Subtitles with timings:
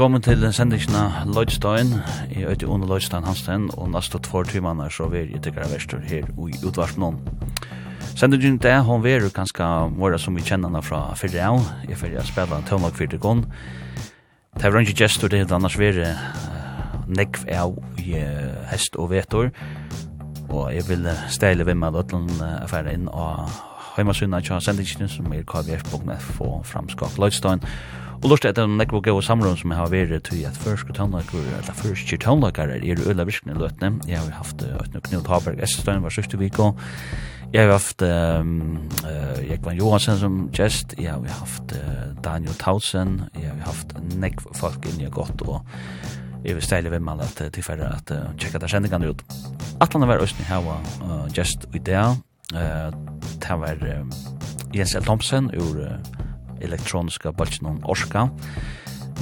[0.00, 1.90] velkommen til den sendingen av Lloydstein.
[2.32, 6.24] Jeg heter under Lloydstein Hansen, og neste två timmar så vil jeg tikkere vestur her
[6.24, 7.18] i utvarsen.
[8.16, 9.66] Sendingen til det, hun vil ganske
[10.00, 11.60] våre som vi kjenner henne fra fyrre av.
[11.84, 13.44] Jeg fyrir jeg spela en tøvnlag fyrre gong.
[14.56, 16.16] Det var ikke gestor, det er annars være
[17.06, 18.16] nekv av i
[18.72, 19.52] hest og vetor.
[20.48, 22.30] Og jeg vil stelle vim med løtlen
[22.62, 23.52] affæra inn av
[23.98, 27.60] heimasunna tja sendingen som er kvf.f og framskak Lloydstein.
[28.20, 31.40] Og lort etter en nekvo gau samrun som jeg har vært til at først tonlager,
[31.40, 33.94] eller først tonlager er i øyla virkne løtne.
[34.08, 36.74] Jeg har haft Øtne Knut Haberg Esselstein var sørste viko.
[37.52, 43.22] jeg har haft um, uh, Jekvan Johansen som gest, jeg har haft uh, Daniel Tausen,
[43.34, 45.64] jeg har haft nekvo folk inni og godt og
[46.44, 49.24] jeg vil steile hvem alle at til færre at tjekka der sendingene ut.
[49.80, 50.78] Atlan var Østene hava
[51.36, 52.04] gest i det,
[52.52, 53.76] det var
[54.74, 55.04] Jens L.
[55.04, 56.20] Thompson ur uh,
[56.60, 58.28] elektroniska bulten orska.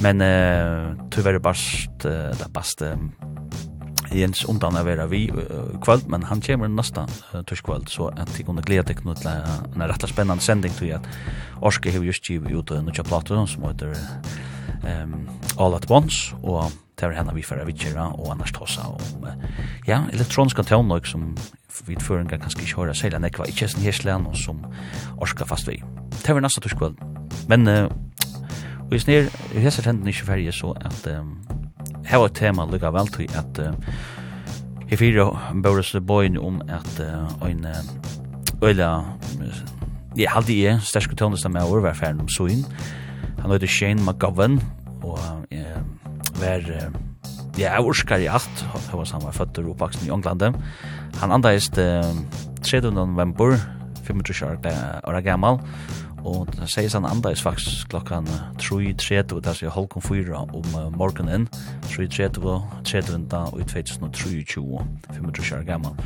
[0.01, 2.97] Men eh tyvärr bast eh, det baste
[4.11, 8.37] Jens undan av vera vi uh, kvöld, men han kommer nästa uh, törskvöld, så att
[8.37, 9.27] jeg kunde glede dig till
[9.75, 11.07] en rätt spännande sändning till att
[11.61, 13.95] Orske har just givet ut en nødja plato som heter
[15.03, 19.27] um, All at Once, og det er henne vi fyrir vidtjera og annars tosa om
[19.87, 21.37] ja, elektroniska tøvnløk som
[21.87, 24.65] vi føringar kanskje ikke høyra seilan nekva i kjesten hirslean og som
[25.17, 25.83] Orska fast vi.
[26.09, 27.18] Det nästa næsta törskvöld.
[27.49, 27.89] Men uh,
[28.89, 31.35] og i snir, hesser tenden ikke ferie så at um,
[32.09, 33.73] her var et tema lukka vel til at uh,
[34.89, 35.27] i fyra
[35.63, 38.89] børes bøyen om at uh, en uh, øyla
[40.17, 42.65] jeg halde jeg sterske tøvnest med over hver ferden om soin
[43.39, 44.57] han heter Shane McGovern
[45.03, 45.19] og
[45.53, 46.89] uh, var uh,
[47.59, 48.61] Ja, jeg orskar i alt,
[48.93, 50.53] hos han var født og oppvaksen i Ånglande.
[51.19, 52.05] Han andaist eh,
[52.63, 52.79] 3.
[52.95, 53.57] november,
[54.07, 55.59] 25 år gammal,
[56.23, 58.27] og det sier sånn andags faktisk klokken
[58.59, 61.47] 3.30, det sier halvkom 4 om morgenen,
[61.87, 62.45] 3.30,
[62.83, 64.85] 30 da, og i 2023,
[65.15, 65.97] 25 år gammal.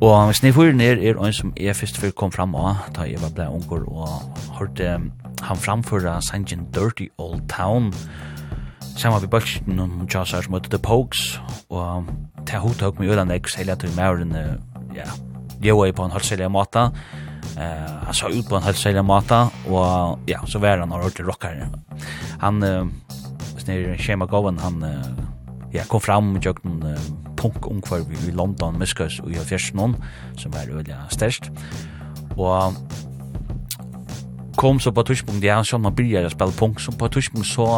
[0.00, 3.04] Og hvis ni fyrir ned, er ein som er først før kom fram av, da
[3.04, 4.96] jeg var blei unger og hørte
[5.40, 7.92] han framføra sangen Dirty Old Town,
[9.00, 12.08] Samma vi bøksten om Jazzar som The Pokes, og
[12.44, 14.34] det hodtøk med Øland X, heila til mauren,
[14.92, 15.06] ja,
[15.64, 16.92] jo er på en halvselig måte, og
[17.60, 21.02] Eh, han sa ut på en helt særlig måte, og ja, så var han har
[21.04, 21.68] hørte rockere.
[22.40, 22.86] Han, eh,
[23.60, 25.10] snir Shema Gowan, han eh,
[25.74, 27.10] ja, kom fram og gjør noen eh,
[27.40, 29.96] punk-ungkvarv i London, Muskus og i Fjersen
[30.36, 31.50] som var veldig størst.
[32.36, 32.74] Og
[34.56, 37.68] kom så på tushpunkt, ja, så man byrjar å spille punk, så på tushpunkt så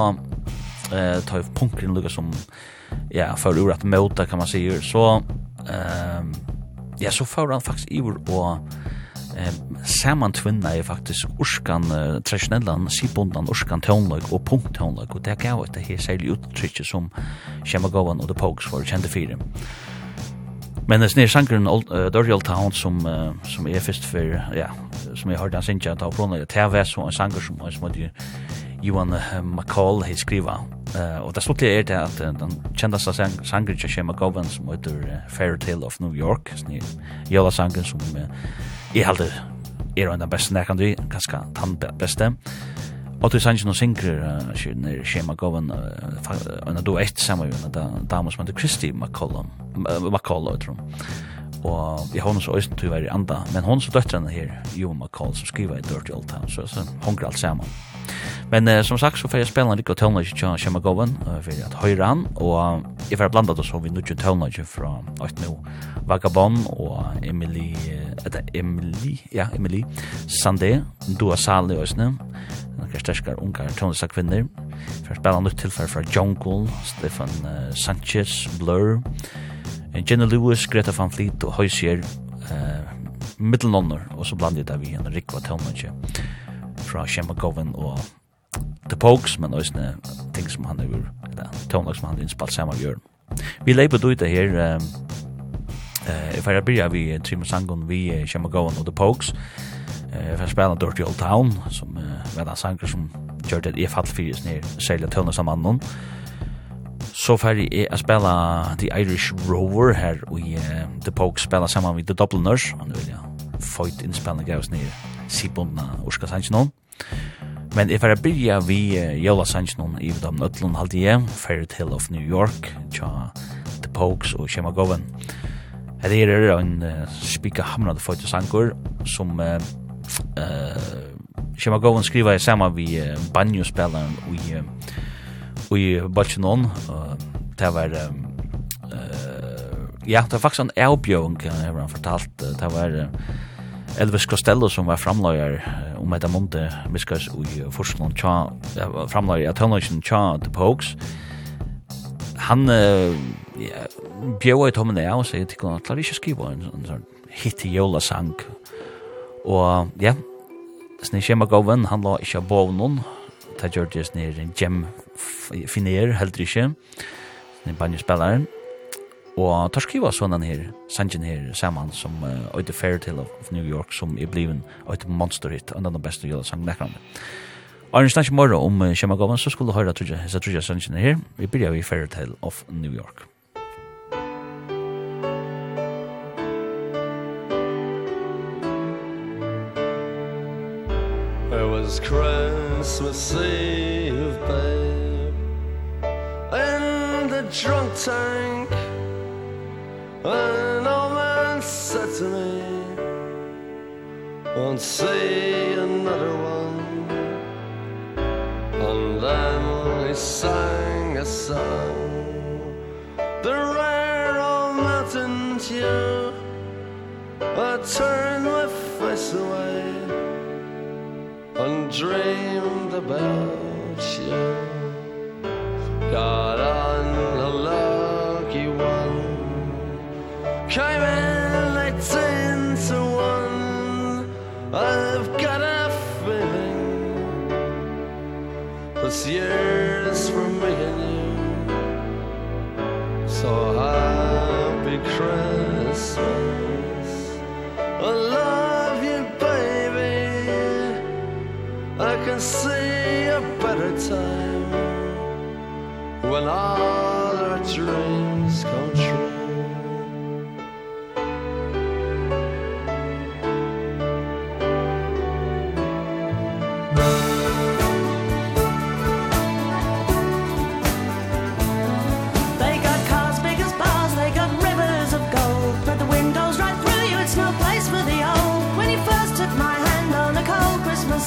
[0.92, 2.30] eh, tar punkren lukka som
[3.10, 5.22] ja, for ur at møta, kan man säga, så
[5.68, 6.22] eh,
[6.98, 8.68] ja, så får han faktisk i og
[9.36, 9.52] eh,
[9.84, 15.38] saman tvinna er faktisk urskan uh, traditionellan, sibundan urskan tånlag og punkt punktånlag, og det
[15.38, 17.10] gav et det her særlig uttrykket som
[17.64, 19.38] Shemagowan og The Pogues var kjente fyrir.
[20.88, 24.66] Men det snir sangren uh, Dorial Town som uh, som er fyrst för ja
[25.14, 28.10] som jeg hørte han synja ta från det TV så en sanger som som hade
[28.82, 30.58] Johan McCall he skriva
[30.92, 35.58] Uh, og det slutligen er det att den kända sangren Shema Govan som heter Fairy
[35.58, 36.52] Tale of New York.
[36.56, 36.82] Snir
[37.30, 38.00] jøla sangren som
[38.92, 39.32] Jeg heldur
[39.96, 42.26] er en av beste nærkant du, ganske tann beste.
[43.22, 44.18] Og til sanns og synger,
[44.76, 49.48] når Shema Govan, en av du eitt et sammen, da damer som heter Kristi McCollum,
[49.78, 51.08] McCollum, tror jeg
[51.64, 54.50] og jeg har så øyne til å være i anda, men hun så døtterne her,
[54.76, 57.66] Jo McCall, som skriver i Dirty Old Town, så, så hunker alt sammen.
[58.50, 61.38] Men uh, som sagt så får jeg spela en rikka tøvnløyge til Kjema Govan, uh,
[61.44, 65.46] for at høyre han, og jeg får blanda det så vi nudger tøvnløyge fra Øyne
[65.46, 65.54] Nå,
[66.10, 67.70] Vagabond og Emily,
[68.26, 69.84] etter Emily, ja, Emily,
[70.26, 70.80] Sandé,
[71.20, 72.10] Dua Sali og Øsne,
[72.80, 74.44] noen sterskere ungar tøvnløyge kvinner,
[75.04, 79.51] for jeg spela nytt tilfell fra Jungle, Stefan uh, Sanchez, Blur, Blur,
[79.94, 82.02] Jenna Lewis, Greta Van Fleet og Høysier,
[82.50, 82.90] uh,
[83.38, 85.92] Middelnonner, og så blandet jeg vi en Rikva Tøvnmønge
[86.82, 87.98] fra Shemma Govan og
[88.88, 89.72] The Pogues men også
[90.34, 93.00] ting som han er, eller tøvnlag som han er innspalt sammen gjør Jørn.
[93.64, 94.82] Vi leipa ut det her, um,
[96.08, 99.34] uh, if I byrja vi Trimo Sangon, vi Shemma Govan og The Pokes,
[100.12, 103.10] Eh för spela Dirty Old Town som uh, var den sanger som
[103.48, 105.80] gjør det i fall fyris ner sälja tönna som annan
[107.22, 108.30] så ferdig er jeg spela
[108.78, 112.94] The Irish Rover her, og uh, The Pogues spela sammen med The Dubliners, og nu
[112.94, 114.90] vil jeg fight innspillende gavs oss nere
[115.28, 116.72] Sibundna Urska Sanchinon.
[117.76, 122.10] Men jeg ferdig byrja vi uh, Jola Sanchinon i Vidam Nøtlund halvdige, Fairy Tale of
[122.10, 123.30] New York, tja
[123.84, 125.06] The Pogues og Shema Govan.
[126.02, 128.74] Det er en uh, spika hamrande fight sangur,
[129.06, 129.62] som uh,
[130.42, 134.66] uh, Shema Govan skriva i sammen med uh, banjo-spilleren og i uh,
[135.78, 136.68] i botchen on.
[137.58, 137.94] Det var
[140.06, 142.30] ja, det var faktisk en avbjøring, har han fortalt.
[142.38, 143.08] Det var
[144.00, 145.60] Elvis Costello som var framlager
[146.00, 148.50] om etter måned viskas i Forslund tja,
[149.12, 150.96] framlager av Tønløkjen tja The Pogues.
[152.48, 153.84] Han ja,
[154.42, 157.06] bjøy i tommen av og sier til han, klarer ikke å skrive en sånn
[157.42, 158.34] hit i jølasang.
[159.44, 160.16] Og ja,
[161.02, 163.00] Snir Kjemma Goven, han la ikke av bovnån,
[163.60, 164.86] det gjør det snir Gjem
[165.68, 166.74] finner helt ikke.
[167.64, 168.48] Den banjespilleren.
[169.40, 173.64] Og tar skriva sånn her, sangen her saman som uh, The Fairy Tale of New
[173.64, 174.60] York som er bliven
[174.92, 177.00] et Monster Hit, en av de beste jøla sang nekrande.
[177.92, 180.60] Og en snakk morgen om uh, Kjema Shemagovan, så skulle du høre trudja, hessa trudja
[180.60, 181.16] sangen her.
[181.40, 183.24] Vi byrja i Fairy Tale of New York.
[191.52, 194.91] It was Christmas Eve, babe
[197.52, 198.70] drunk tank.
[200.24, 202.62] An old man said to me
[204.56, 206.80] Won't see another one.
[208.88, 212.74] And then he sang a song.
[213.42, 216.34] The rare old mountain tune.
[217.40, 218.66] I turned my
[218.98, 219.82] face away.
[221.56, 224.72] And dreamed about you.
[226.10, 227.01] Got on
[230.72, 234.32] Chiming lights into one.
[234.72, 235.90] I've got a
[236.24, 237.48] feeling.
[238.94, 241.36] This year's for making you
[243.28, 243.52] So
[243.84, 247.10] happy Christmas.
[247.76, 250.24] I love you baby.
[252.00, 254.70] I can see a better time
[256.30, 257.11] When I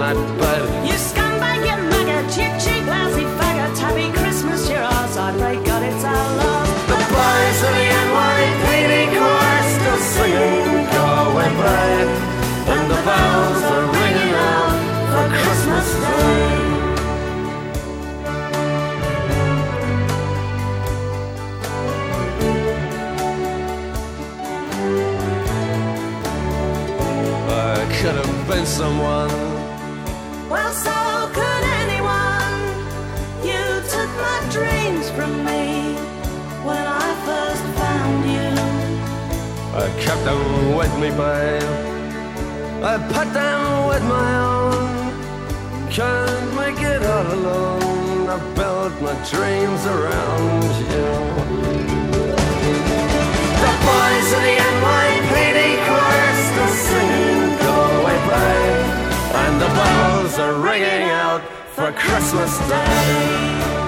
[0.00, 5.56] snappar You scumbag, you maggot, you cheap, lousy faggot Happy Christmas, you're ours, I pray
[5.64, 6.68] God it's our love.
[6.90, 11.06] The boys of the NYPD chorus Still singing, go
[11.44, 11.94] and play
[12.72, 14.74] And the bells are ringing out
[15.12, 16.58] for Christmas Day.
[28.00, 29.49] Could have been someone
[34.90, 35.94] things from me
[36.66, 38.50] when I first found you.
[39.82, 40.42] I kept them
[40.78, 41.74] with me babe.
[42.92, 44.90] I put them with my own.
[45.98, 48.28] Can't make it all alone.
[48.34, 51.10] I built my dreams around you.
[53.64, 58.88] The boys of the NYPD chorus are singing Go Away Babe.
[59.42, 61.42] And the bells are ringing out
[61.74, 63.79] for Christmas Day.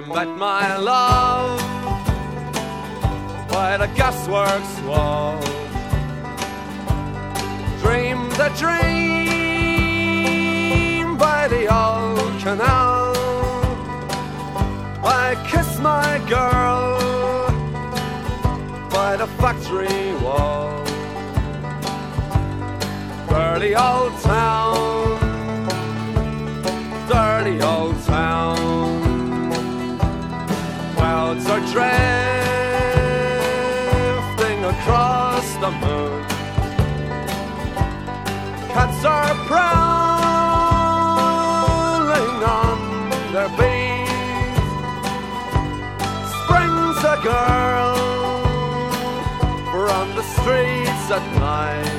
[0.00, 1.60] met my love.
[3.48, 5.40] By the gasworks wall.
[7.82, 9.16] Dream the dream
[11.16, 13.14] by the old canal.
[15.04, 16.98] I kiss my girl
[18.90, 20.84] by the factory wall.
[23.30, 24.67] Early old town.
[39.48, 39.88] prowling
[42.60, 42.78] on
[43.32, 44.08] their beat
[46.38, 47.96] Springs a girl
[49.72, 51.96] from the streets at night.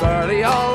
[0.00, 0.71] Barely all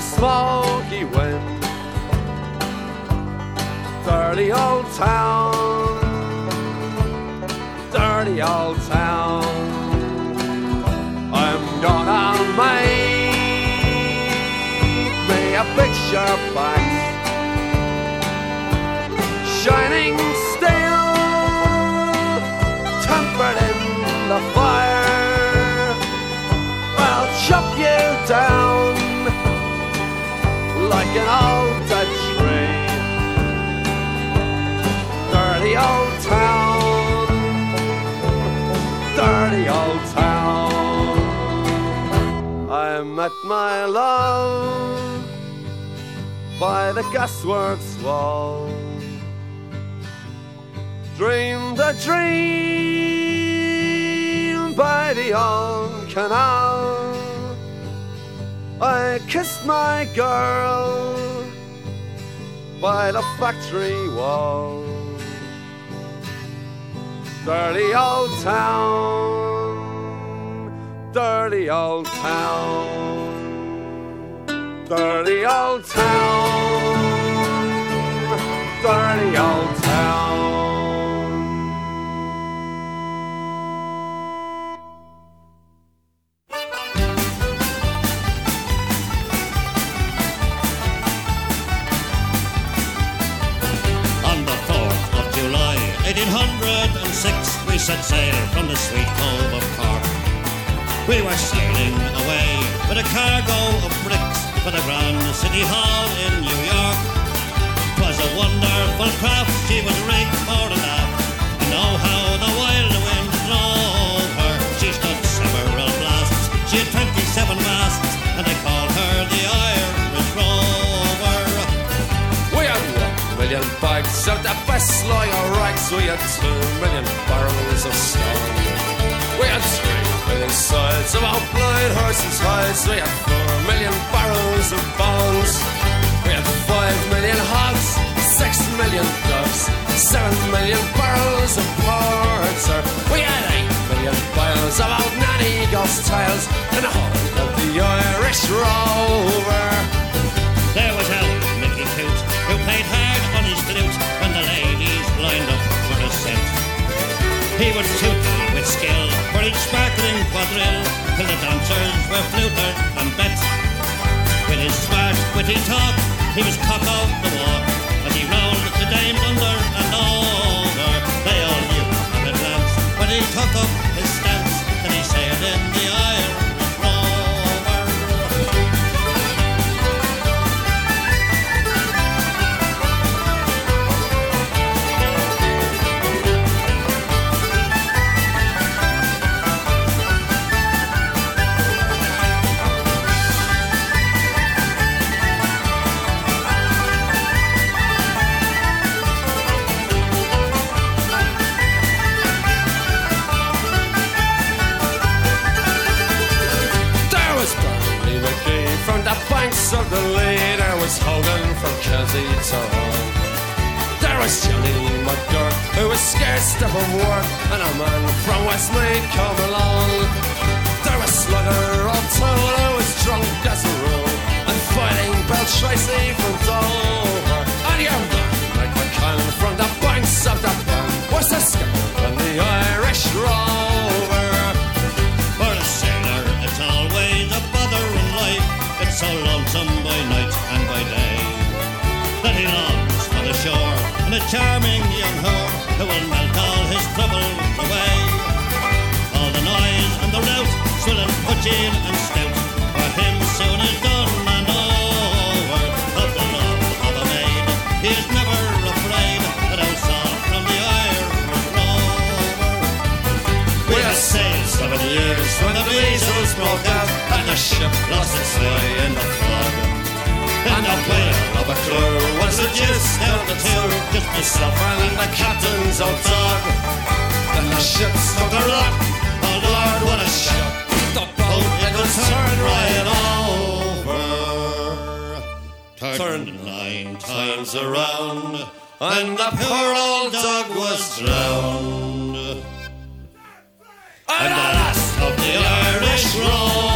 [0.00, 1.62] the smoky wind
[4.04, 5.52] Dirty old town.
[7.92, 9.44] Dirty old town.
[11.32, 12.24] I'm gonna
[12.62, 13.34] make
[15.28, 16.86] me a picture back
[19.60, 20.16] Shining
[20.48, 21.04] steel
[23.04, 23.78] Tempered in
[24.32, 25.94] the fire.
[27.06, 28.69] I'll chop you down
[31.10, 32.88] stinking old Dutch train.
[35.32, 37.26] Dirty old town.
[39.16, 40.70] Dirty old town.
[42.70, 45.24] I met my love
[46.60, 48.68] By the gasworks wall.
[51.16, 52.34] Dreamed a dream
[54.74, 56.79] By the old canal.
[58.80, 61.44] I kissed my girl
[62.80, 64.90] by the factory wall.
[67.44, 69.70] Dirty old town
[71.12, 73.26] Dirty old town
[74.86, 77.00] Dirty old town
[78.82, 80.29] Dirty old town.
[97.80, 100.04] set sail from the sweet cove of Cork.
[101.08, 102.48] We were sailing away
[102.92, 106.98] with a cargo of bricks For the Grand City Hall in New York.
[107.96, 111.10] Twas a wonderful craft she was rigged for a laugh.
[111.56, 114.54] I know how the wild wind drove her.
[114.76, 116.52] She stood several blasts.
[116.68, 117.79] She had 27 miles
[124.20, 128.52] served the best lawyer rights We had two million barrels of stone.
[129.40, 134.68] We had three million sides of our blind horses' hides We had four million barrels
[134.76, 135.52] of bones.
[136.28, 137.88] We had five million hogs
[138.36, 139.60] Six million doves.
[139.96, 146.44] Seven million barrels of porter We had eight million piles of old nanny ghost tales
[146.76, 149.29] And a whole of the Irish roll.
[157.80, 160.84] would tutored with skill For each sparkling quadrille
[161.16, 163.38] Till the dancers were fluted and bet
[164.48, 165.96] With his smart witty talk
[166.36, 167.64] He was cock of the walk
[168.04, 170.92] As he rolled the dame under and over.
[171.24, 171.88] They all knew
[172.20, 173.79] at a glance When he took up
[214.30, 219.38] was Johnny McGurk Who was scared of of work And a man from Westmead come
[219.48, 219.90] along.
[220.86, 224.12] There was Slugger on toll Who was drunk as a rule
[224.48, 227.42] And fighting Bell Tracy from Dover.
[227.70, 228.26] And younger
[228.58, 233.59] like McCann From the banks of the bank Was the skipper and the Irish rock
[244.20, 247.94] a charming young whore Who will melt all his troubles away.
[249.16, 250.50] All the noise and the rout
[250.82, 252.34] Swill and pudging and stout.
[252.74, 255.64] For him soon is done and over
[256.02, 257.44] Of the love of a maid.
[257.84, 258.40] He is never
[258.72, 261.98] afraid But I'll saw from the Irish rover
[263.72, 268.34] We are sailed seven years When the measles broke out And the ship lost its
[268.38, 269.39] way in the flood
[270.90, 275.80] clear of a crew Was it gist out the two Just myself and the captain's
[275.80, 276.40] old dog
[277.38, 278.74] And the ship's took a rock
[279.22, 280.48] Oh Lord, what a ship.
[280.94, 282.86] The boat, it was turned right
[283.86, 284.02] over.
[285.76, 286.44] Turned Turn.
[286.44, 288.32] nine times around
[288.80, 292.16] And the poor old dog was drowned.
[294.08, 296.69] And the last of the Irish roll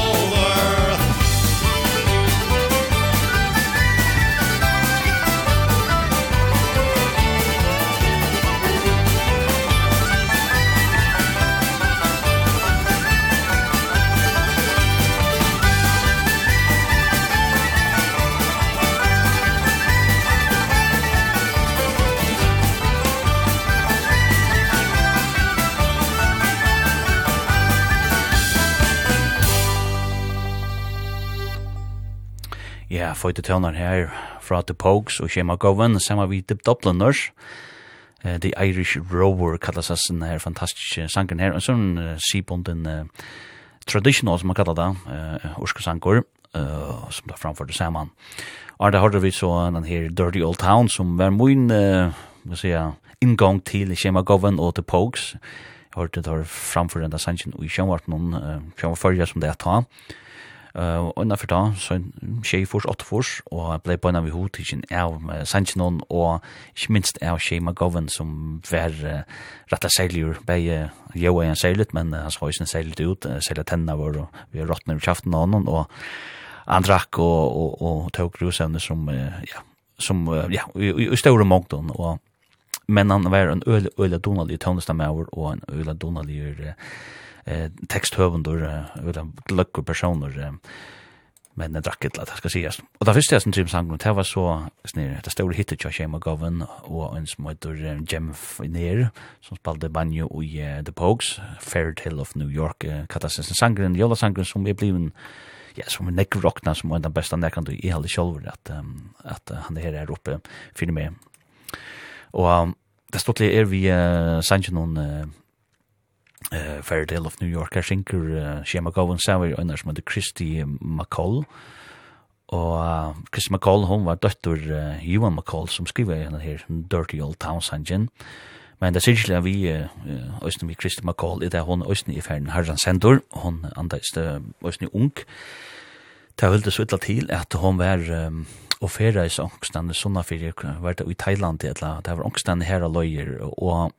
[33.24, 34.10] føyte tøvnar her
[34.44, 37.30] fra The Pogues og Shema Govan, saman vi The Dubliners,
[38.24, 42.84] uh, The Irish Rover kallas oss den her fantastiske sangen her, en sånn uh, sibunden
[42.84, 43.28] uh,
[43.88, 46.20] traditional som man kallar det, uh, urskasangur,
[46.52, 48.12] uh, som det framførte saman.
[48.76, 52.12] Og da hørte vi så den her Dirty Old Town, som var min, uh,
[52.44, 52.92] hva sier
[53.24, 55.32] inngång til Shema Govan og The Pogues.
[55.94, 59.48] Jeg hørte det her framførte den sangen, og i sjønvart noen uh, sjønvart som det
[59.48, 60.23] er ta, og
[60.74, 64.16] Uh, og innanfor da, så en tjej fors, åtte fors, og jeg ble på en
[64.18, 64.24] av
[64.56, 66.42] til sin av uh, Sanchinon, og
[66.74, 69.22] ikke minst av tjej McGovern, som var uh,
[69.70, 73.26] rett og seiljur, bare uh, jo er en seilet, men uh, hans så ikke ut,
[73.30, 75.86] uh, seilet tennene våre, og vi har råttene i kjaften av noen, og
[76.66, 79.62] han drakk og, og, og, tog grusevne som, uh, ja,
[80.02, 82.18] som, uh, ja, i, i, i store mångton, og
[82.86, 86.74] men han var en øyla øle donalig tøvnestamauer, og en øyla donalig uh,
[87.46, 90.52] eh, teksthøvender, eh, gløkker personer, eh,
[91.54, 92.80] men det drakk et eller annet, skal sies.
[92.98, 94.44] Og det første jeg som trim sangen, det var så,
[94.90, 99.88] snir, det store hittet til Shema Govan, og en som heter Jem Finer, som spalte
[99.88, 104.44] banjo i uh, The Pogues, Fair Tale of New York, uh, katastrofen sangen, jola sangen
[104.44, 105.12] som er bliven,
[105.78, 109.14] ja, som er nekrockna, som er den beste nekkan du i hele sjolver, at, um,
[109.22, 110.40] at uh, han her er oppe,
[110.74, 111.78] finner med.
[112.34, 112.76] Og um,
[113.12, 115.43] det stod stått er vi uh, sangen noen, uh,
[116.52, 120.62] eh Fairy Tale of New York er synker uh, Shema Gowan Samuel Anders med Christy
[120.80, 121.44] McCall.
[122.48, 127.20] Og uh, Christy McCall hon var døttur uh, Johan McCall som skriver henne her Dirty
[127.20, 128.10] Old Town Sanjin
[128.80, 129.86] men det sikkert at vi uh,
[130.44, 134.18] Øysten vi Christy McCall i det hun Øysten i ferden Herran Sendor hon andast
[134.66, 135.14] Øysten i ung.
[136.40, 138.46] Det vilde så illa til at hon var um,
[138.84, 142.84] og ferra i sångstande sånne fyrir var det i Thailand eller det var ångstande her
[142.84, 143.94] og løyer og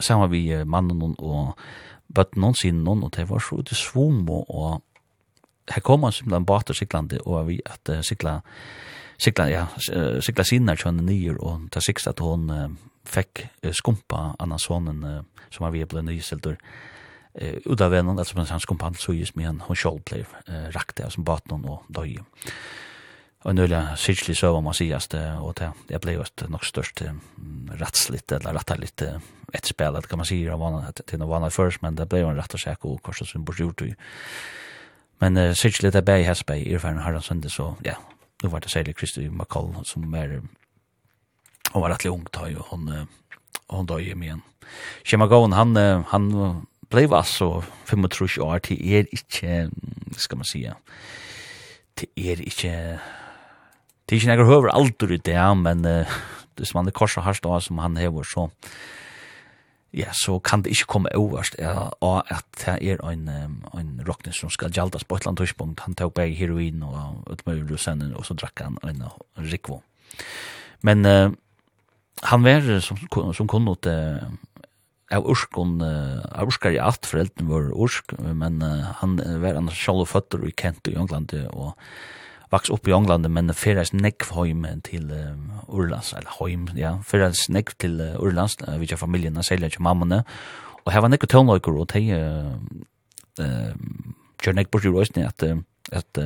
[0.00, 1.58] sammen vi mannen og
[2.12, 6.46] bøtten sin noen, og det var så ute svom, og, og her kom han simpelthen
[6.48, 8.40] bata siklande, og vi at uh, sikla,
[9.22, 9.66] sikla, ja,
[10.20, 12.66] sikla sinner kjønne nyer, og det sikst at hun uh,
[13.08, 18.18] fikk uh, skumpa annan sonen, uh, som var vi ble nyseltur, uh, ut av vennen,
[18.18, 21.86] altså han skumpa han sugis med en, hun sjål ble uh, rakte, som baten og
[21.88, 22.26] døye
[23.50, 26.64] en nøyla sikkelig søv om man sies det, og det, det ble jo et nok
[26.66, 27.02] størst
[27.80, 29.02] rettslitt, eller rettarlitt
[29.52, 33.00] etterspill, kan man si, til noe vanlig først, men det ble jo en rett og
[33.02, 33.82] korset som burde gjort.
[33.82, 33.96] det.
[35.22, 37.94] Men uh, sikkelig det ble i Hesberg, i erfaren Harald Sønde, så ja,
[38.42, 40.40] nå var det særlig Kristi McCall, som er,
[41.72, 43.38] hun var rettelig ung, da, og hun, uh,
[43.70, 44.44] hun døg hjem igjen.
[45.06, 46.30] Kjema Gåen, han, uh, han
[46.90, 49.68] ble altså 35 år, til er ikke,
[50.18, 50.64] skal man si,
[51.96, 52.74] til er ikke
[54.12, 56.16] Det er ikke nekker høver alder i det, men uh,
[56.60, 58.50] hvis man er korset her stå som han hever, så
[59.96, 63.24] ja, så kan det ikke komme overst ja, og at det er en,
[63.72, 65.80] en rockning som skal gjaldas på et eller annet tørspunkt.
[65.86, 69.02] Han tok bare heroin og utmøyre rusennen, og så drakk han en
[69.48, 69.80] rikvo.
[70.84, 71.32] Men uh,
[72.28, 73.00] han var som,
[73.32, 74.28] som kunne ut uh,
[75.08, 79.80] av urskon, uh, av urskar i alt, foreldren var ursk, men uh, han var annars
[79.80, 81.80] sjálf og føtter i Kent i England, og
[82.52, 85.36] vaks upp i England men ferast nekk heim til uh,
[85.68, 89.84] Urlands eller heim ja ferast nekk til uh, Urlands uh, við familjen og selja til
[89.84, 90.22] mammane
[90.84, 92.52] og var nekk tónleikur og tei eh
[93.40, 93.72] uh,
[94.42, 95.42] Jernek Bush Rosen at
[95.92, 96.18] at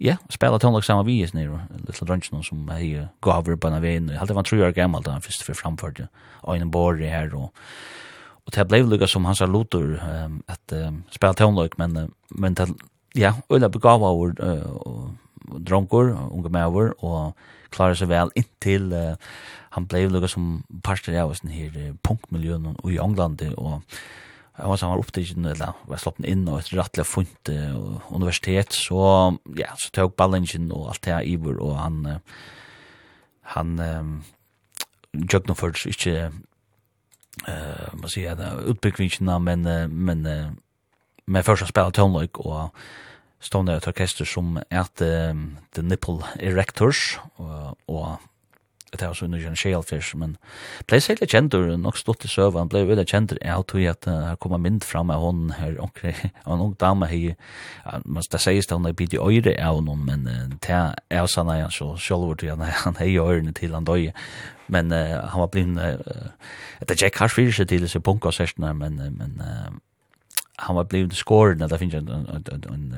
[0.00, 3.74] ja spela tónleik saman vi is nær little drunchen sum hey go over på en
[3.74, 6.06] naven jeg halda van 3 år gammal då fyrst fyrir framförd
[6.42, 7.52] og ein borg her og
[8.46, 12.68] og det blev lukka som hans lotor um, at um, spela tónleik men men det,
[13.14, 14.40] ja ølla begava og
[15.58, 17.36] dronkor, unge maver, og
[17.74, 19.14] klarer seg vel inntil uh,
[19.76, 23.80] han blei lukka som parster av sin her uh, punkmiljøen i Anglandi, og
[24.60, 29.36] jeg var sammen opptidgen, eller var sloppen inn og et rattelig funt uh, universitet, så
[29.56, 32.40] ja, så tog ballingen og alt det her iver, og han uh,
[33.50, 34.22] han um,
[35.32, 36.30] jøgna for ikke
[37.48, 40.48] eh man säger att utbyggvingen men
[41.26, 42.74] men først å spille tonlike och
[43.40, 44.88] stående et orkester som er
[45.30, 48.18] um, The Nipple Erectors, og, og
[48.92, 50.34] det er også under Jan Sjalfjers, men
[50.90, 53.84] ble særlig kjent, og nok stått i søve, han ble veldig kjent, jeg har tog
[53.86, 58.00] at uh, kom en mynd fram av hon, her og en ung dame, hei, ja,
[58.04, 61.22] man, det sies det, hun er bitt i øyre av noen, men uh, det er
[61.22, 64.10] også nei, han så sjølver til han, han hei øyrene til han døy,
[64.70, 66.34] men uh, han var blind, uh,
[66.82, 69.78] det er ikke her fyrir seg til disse punkkassertene, men, uh, men uh,
[70.60, 72.92] han var blivit skåren att det finns en en en,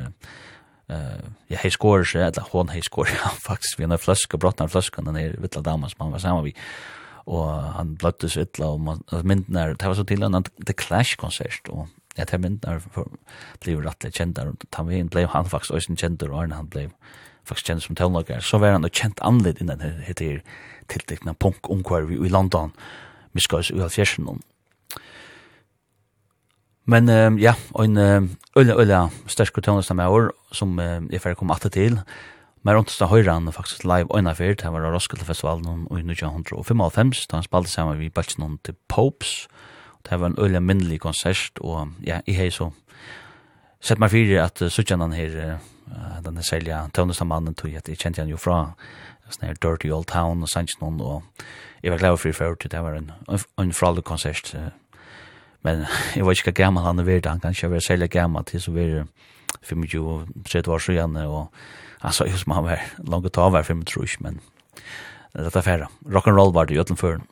[0.89, 4.69] eh ja, hej skårer så eller hon hej skårer han faktiskt vi har flaska brottnar
[4.69, 6.55] flaskan den är vittla damen som han var samma vi
[7.25, 11.17] och han blötte så illa och man myndnar det var så till en The Clash
[11.17, 12.83] konsert och jag tar myndnar
[13.61, 16.91] blev rätt känd där och han blev han faktiskt också känd och han blev
[17.45, 20.43] faktiskt känd som tonlager så var han och känt anled innan det heter
[20.87, 22.71] tilltäckna punk omkvar i London.
[23.33, 24.43] Miskas i halvfjersen
[26.91, 31.55] Men uh, ja, en øyla, øyla størst kulturnes av år, som um, jeg får komme
[31.55, 31.99] alltid til.
[32.63, 37.27] Men rundt da høyre han faktisk live øyna fyrt, han var av Roskilde-festivalen i 1995,
[37.31, 39.49] da han spalte sammen vi med noen til Popes.
[40.07, 42.71] Det var en øyla minnelig konsert, og ja, jeg har så
[43.83, 45.59] sett meg fyrir at uh, suttjanan her,
[45.91, 48.75] uh, denne selja tøvnesta mannen tog, at jeg kjente han jo fra
[49.33, 51.43] sånn her Dirty Old Town og Sanchinon, og
[51.83, 54.71] jeg var glad for fyrir fyrir, det var en, en, en fralig konsert, uh,
[55.63, 55.85] Men
[56.17, 58.63] jeg vet ikke hva gammel han er vært, han kan ikke være særlig gammel til
[58.63, 59.05] så være
[59.63, 61.53] 25-30 år siden, og
[62.03, 64.41] han sa jo som han var langt av hver 25, men
[65.37, 65.87] dette er færre.
[66.05, 67.23] Rock'n'roll var det i Øtlenføren.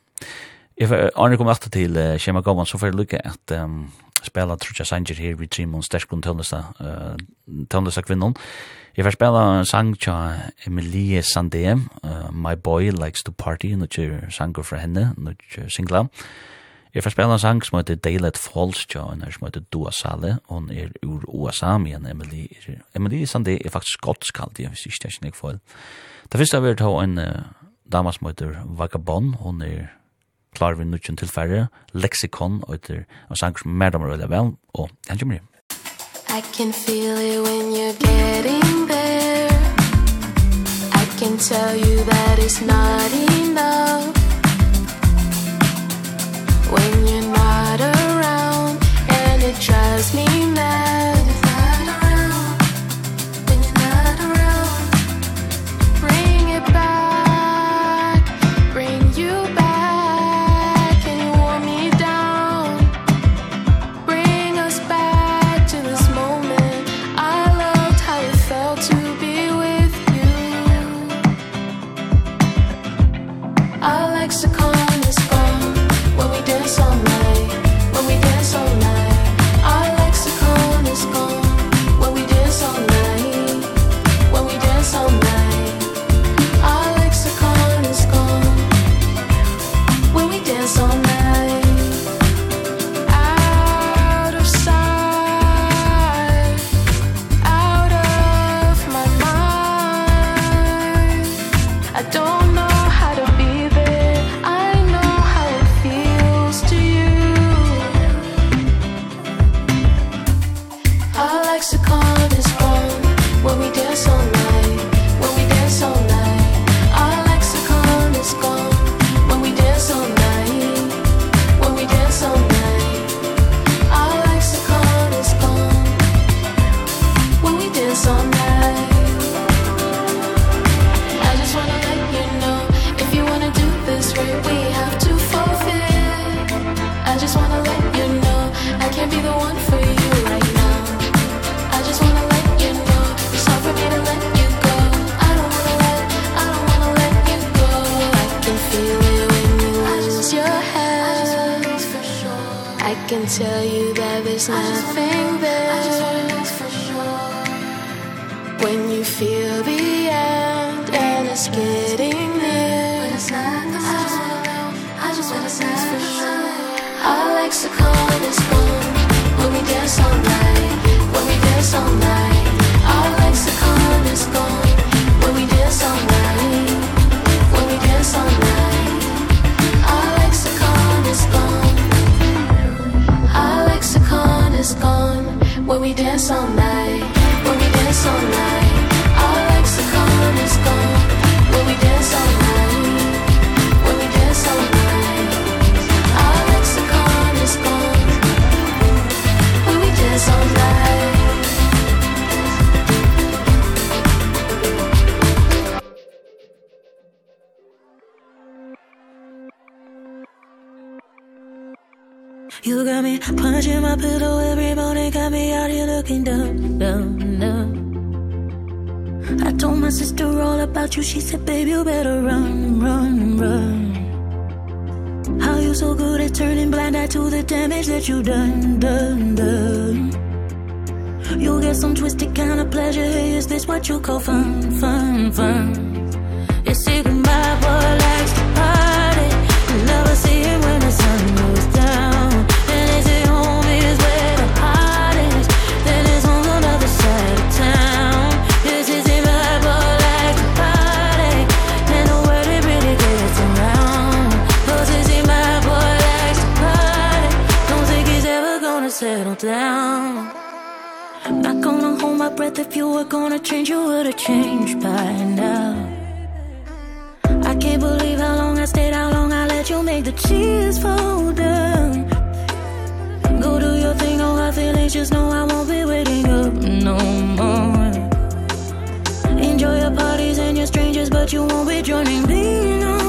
[0.80, 3.90] Arne kom alltid til uh, Kjema Gavan, så får jeg lykke at um,
[4.24, 7.18] spela Trudja Sanger her vid Trimon Sterskund Tøndesta, uh,
[7.70, 8.36] Tøndesta kvinnon.
[8.96, 10.14] Jeg får spela sang tja
[10.66, 16.06] Emilie Sandé, uh, My Boy Likes to Party, nødvendig sanger fra henne, nødvendig singla.
[16.94, 19.92] Jeg får spela en sang som heter Daylight Falls, ja, en her som heter Dua
[19.94, 22.48] Sale, og hun er ur USA med en Emily.
[22.94, 25.60] Emily Sandé er faktisk skotsk ja, hvis ikke det er ikke for.
[26.32, 27.46] Det første har vært en uh,
[27.92, 29.86] dama som heter Vagabond, hun er
[30.54, 34.54] klar ved nødgjøn til færre, leksikon, og heter en sang som mer damer veldig vel,
[34.74, 35.46] og han kommer hjem.
[36.28, 39.50] I can feel it when you're getting there
[40.92, 44.19] I can tell you that it's not enough
[46.70, 48.78] when you're not around
[49.08, 51.19] and it drives me mad.
[153.10, 156.44] can tell you that there's nothing there
[158.62, 163.00] When you feel the end and it's getting near.
[163.02, 163.80] When it's not the
[165.06, 166.50] I just wanna say it's for sure.
[167.02, 168.80] I like to call this it's
[169.38, 170.78] When we dance all night
[171.12, 172.39] When we dance all night.
[214.00, 217.70] pillow every morning got me out here looking down, down, down.
[219.42, 223.90] I told my sister all about you, she said, babe, you better run, run, run.
[225.40, 229.34] How you so good at turning blind eye to the damage that you done, done,
[229.34, 230.10] done.
[231.38, 235.30] You get some twisted kind of pleasure, hey, is this what you call fun, fun,
[235.32, 235.74] fun?
[236.66, 238.39] You say goodbye, boy, like
[262.20, 265.10] my breath if you were gonna change you would have changed by
[265.42, 265.72] now.
[267.50, 270.78] I can't believe how long I stayed how long I let you make the cheese
[270.78, 271.90] fall down.
[273.40, 276.52] Go do your thing all I feel is just know I won't be waiting up
[276.88, 276.98] no
[277.40, 277.92] more.
[279.50, 282.99] Enjoy your parties and your strangers but you won't be joining me no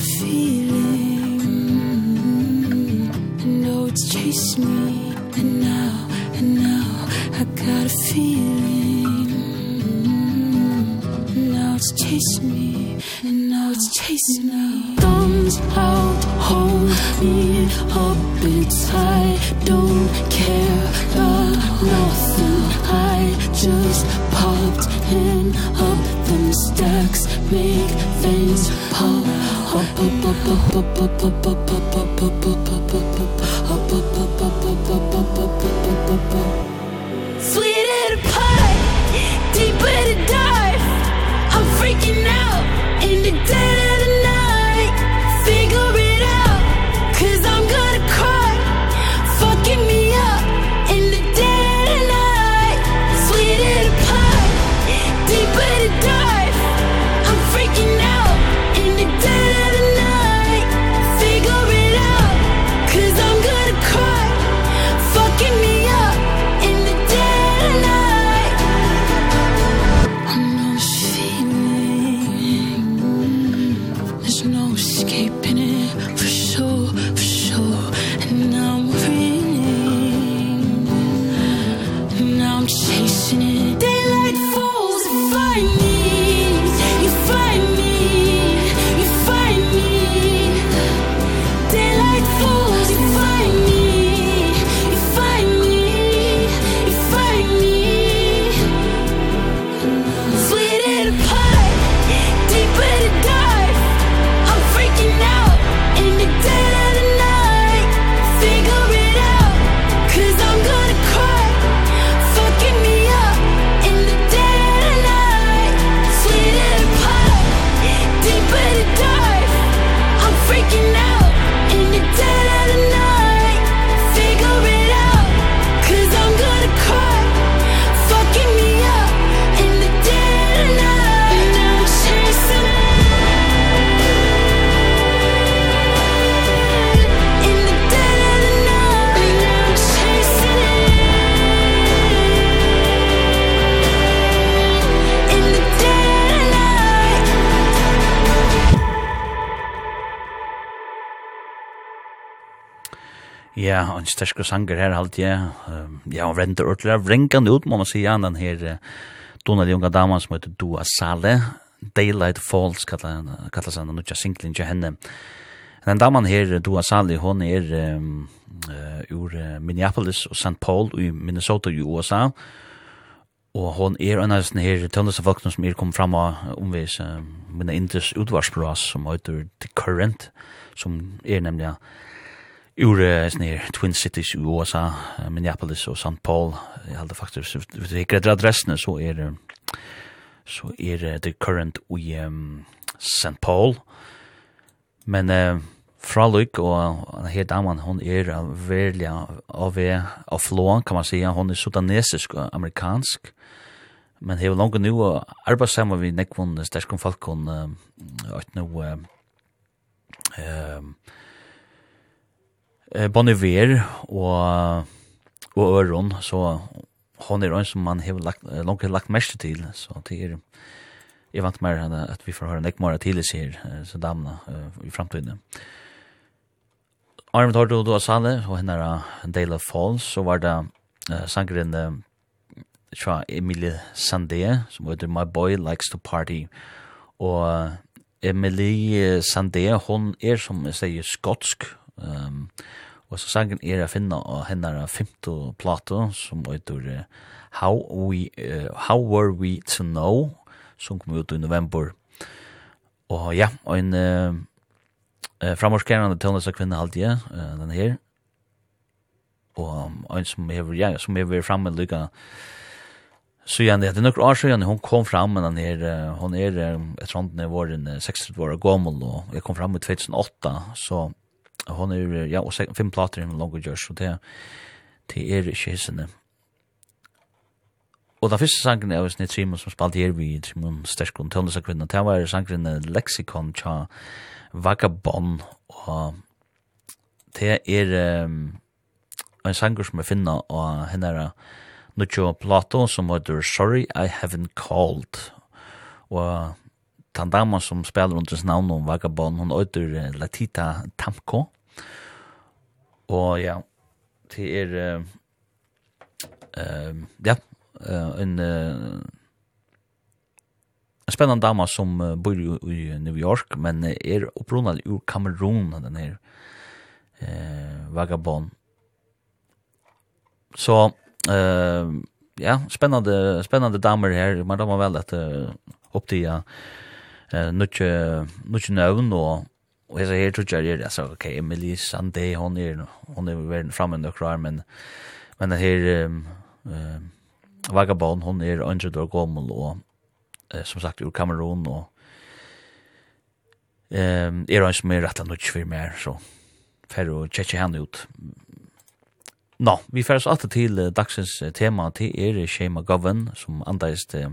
[0.00, 1.40] feeling.
[3.62, 5.14] I it's chased me.
[5.36, 9.28] And now, and now I got a feeling.
[11.52, 12.98] Now it's chasing me.
[13.24, 14.67] And now it's chasing me.
[153.78, 155.86] ja, en sterske sanger her alltid, ja.
[156.10, 158.78] Ja, og render ordentlig av renkende ut, må man si, ja, den her
[159.46, 161.38] Donald unga damen som heter Dua Sale,
[161.94, 164.96] Daylight Falls kallas han, nu tja singlen tja henne.
[165.86, 167.64] Den damen her, Dua Sale, hon er
[167.96, 168.28] um,
[168.68, 170.58] uh, ur Minneapolis og St.
[170.60, 172.28] Paul i Minnesota i USA,
[173.54, 176.98] og hon er en av sånne her tøndeste folkene som er kommet fram av omvis
[177.00, 180.28] uh, mine indres utvarsbras som heter The Current,
[180.76, 181.72] som er nemlig
[182.78, 183.00] ur
[183.30, 184.90] snir Twin Cities i USA,
[185.30, 186.22] Minneapolis og St.
[186.22, 186.54] Paul.
[186.88, 189.34] Jeg halde faktisk, hvis jeg gredder adressene, så er
[190.48, 192.64] så er The Current i um,
[192.98, 193.40] St.
[193.42, 193.76] Paul.
[195.04, 195.60] Men uh,
[195.98, 198.30] fra Lyk og her damen, hon er
[198.68, 199.78] veldig av
[200.28, 201.30] av flåan, kan man säga.
[201.30, 203.32] Hon er sudanesisk og amerikansk.
[204.20, 207.68] Men hever langt nu arbeid sammen vi nekvun sterskon falkon uh,
[208.36, 208.96] at nu uh,
[210.38, 210.96] um,
[212.94, 213.78] eh, Bon Iver
[214.08, 214.84] og,
[215.56, 216.60] og Øron, så
[217.28, 220.36] hon er en som man har lagt, langt lagt mest til, så det er
[221.34, 221.76] jeg vant mer
[222.08, 224.38] at vi får høre nek mer til i sier, så damna
[224.84, 225.42] i framtiden.
[227.34, 230.54] Arne har du då Sale, og henne er en del av Falls, så var det
[231.12, 231.92] uh, sangren uh,
[232.96, 236.46] fra Emilie Sandé, som heter My Boy Likes to Party,
[237.20, 237.76] og
[238.22, 241.68] Emilie Sandé, hon er som jeg sier skotsk,
[241.98, 242.48] Um,
[243.08, 247.06] og så sangen er å finne av henne femte plato, som heter
[247.60, 250.34] How, We, uh, How Were We To Know,
[250.78, 251.94] som kom ut i november.
[253.08, 257.96] Og ja, og en uh, framorskerende av kvinne halvdige, uh, den her.
[259.58, 262.08] Og en som er, ja, som hever framme lykka,
[263.48, 266.58] Så igjen, det er några år siden hon kom fram men hun er, hon er
[267.00, 271.12] ett sånt när var den 60 år gammel, og jeg kom fram i 2008 så
[271.66, 274.18] hon er, ja, og fem plater i Longer Josh, og det,
[275.14, 276.08] det er ikke hissene.
[278.20, 281.86] Og den første sangen er Snitt Simon som spalte her vi Simon Sterskon Tøndesa kvinna,
[281.86, 283.84] det var sangen Lexikon tja
[284.52, 286.14] Vagabond, og
[287.38, 288.56] det er um,
[289.46, 291.30] en sanger som jeg finner, og henne er
[291.96, 295.30] Nuccio Plato som heter Sorry I Haven't Called,
[296.10, 296.54] og
[297.18, 301.44] den dama som spelar under sin navn om Vagabond, hon øyder Latita Tamko.
[303.08, 303.56] Og ja,
[304.34, 304.98] det er,
[306.58, 307.34] uh, ja,
[307.80, 309.00] uh, en, uh,
[311.06, 315.72] en spennende dama som uh, bor i, i New York, men er opprunnelig ur Kamerun,
[315.82, 316.18] den her
[317.22, 318.50] uh, Vagabond.
[320.56, 320.90] Så,
[321.30, 321.94] uh,
[322.40, 324.44] ja, spännande spännande damer här.
[324.44, 325.50] man da må väl att uh,
[325.92, 326.42] opptida, uh,
[327.32, 329.46] eh nutje nutje nøvn og
[329.88, 333.96] og hesa her trúgjar er så okay Emily Sunday hon er hon er vel framme
[333.96, 334.62] under krar men
[335.40, 336.26] men det her um,
[336.64, 337.10] um,
[337.70, 339.78] vagabond hon er under der gamal og
[340.54, 341.84] uh, som sagt ur Kamerun og
[343.90, 346.18] ehm er han som er rett og slett for mer så
[346.90, 348.06] fer og tjekke han ut
[349.58, 351.88] Nå, no, vi fer oss alltid til dagsens tema.
[351.90, 354.28] Til er Shema Govan som andeist eh,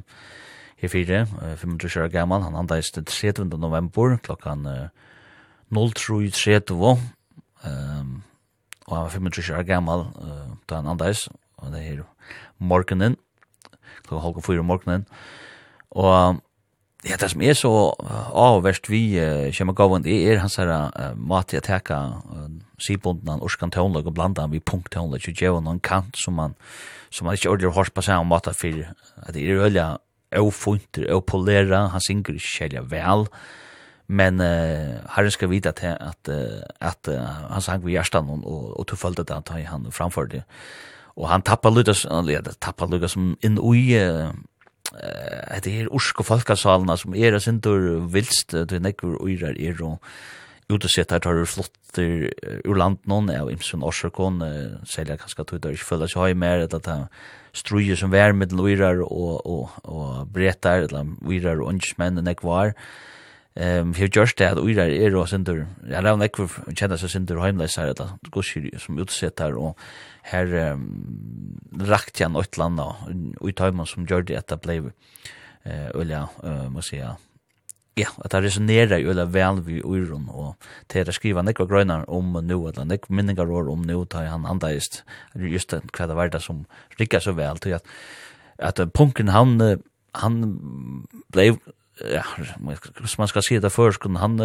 [0.82, 1.26] her fire,
[1.58, 3.58] 25 år gammal, han andeis til 30.
[3.58, 4.68] november klokkan
[5.72, 6.74] 03.30
[7.66, 8.24] um,
[8.88, 12.04] og han var 25 år gammal uh, da han andeis og det er
[12.60, 13.18] morgenen
[14.06, 15.08] klokkan halv og fyra morgenen
[15.92, 16.42] og
[17.06, 17.72] ja, det som er så
[18.34, 22.00] avverst vi uh, kommer gavan det er hans her uh, mat i ateka
[22.30, 26.18] uh, sibonden han orskan tånlag og blanda han vi punkt tånlag og djevon han kant
[26.18, 26.56] som man
[27.10, 28.92] som man ikke ordentlig hårs på seg om mat fyrir
[29.24, 29.98] at det er øyla
[30.36, 33.28] og funter og polera, han synger ikke kjelja vel,
[34.08, 36.30] men uh, herren skal vite at, at,
[36.82, 37.22] at uh,
[37.52, 40.44] han sang ved hjertan og, og, og tog følte det at han framfor det.
[41.16, 41.96] Og han tappa lyda,
[42.30, 44.30] ja, tappa lyda som inn ui, uh,
[45.64, 50.04] det er ursk og folkasalene som er sindur vilst, det er nekkur uirar er og
[50.70, 55.46] ut sett her tar flott atter ur land noen av Imsen Orsakon, uh, selja kanskje
[55.46, 57.08] at det ikke føles høy mer, eller at han
[57.96, 62.76] som vær med luirar og, og, og bretar, eller luirar og ønsmenn enn jeg var.
[63.56, 65.66] Ehm um, har just det att Uirar är då sindur.
[65.90, 69.54] Ja, det är nog för känner sig sindur hemlösa eller att gå sig som utsätter
[69.56, 69.80] och
[70.22, 72.96] här um, rakt igen åt landa
[73.40, 74.92] och uttagen som gör det att det blev
[75.64, 77.16] eh eller eh måste jag
[77.96, 82.04] ja, at det resonerer jo eller vel vi uron og til å skrive nekva grønner
[82.12, 86.10] om nu, eller nekva minningar år om nu, da han andeist, eller just det, hva
[86.10, 86.66] det var det som
[87.00, 87.88] rikker så vel, til at,
[88.60, 89.58] at punken han,
[90.20, 90.42] han
[91.32, 91.54] blei
[92.04, 92.24] ja,
[93.00, 94.36] hvis man skal si det før, skulle han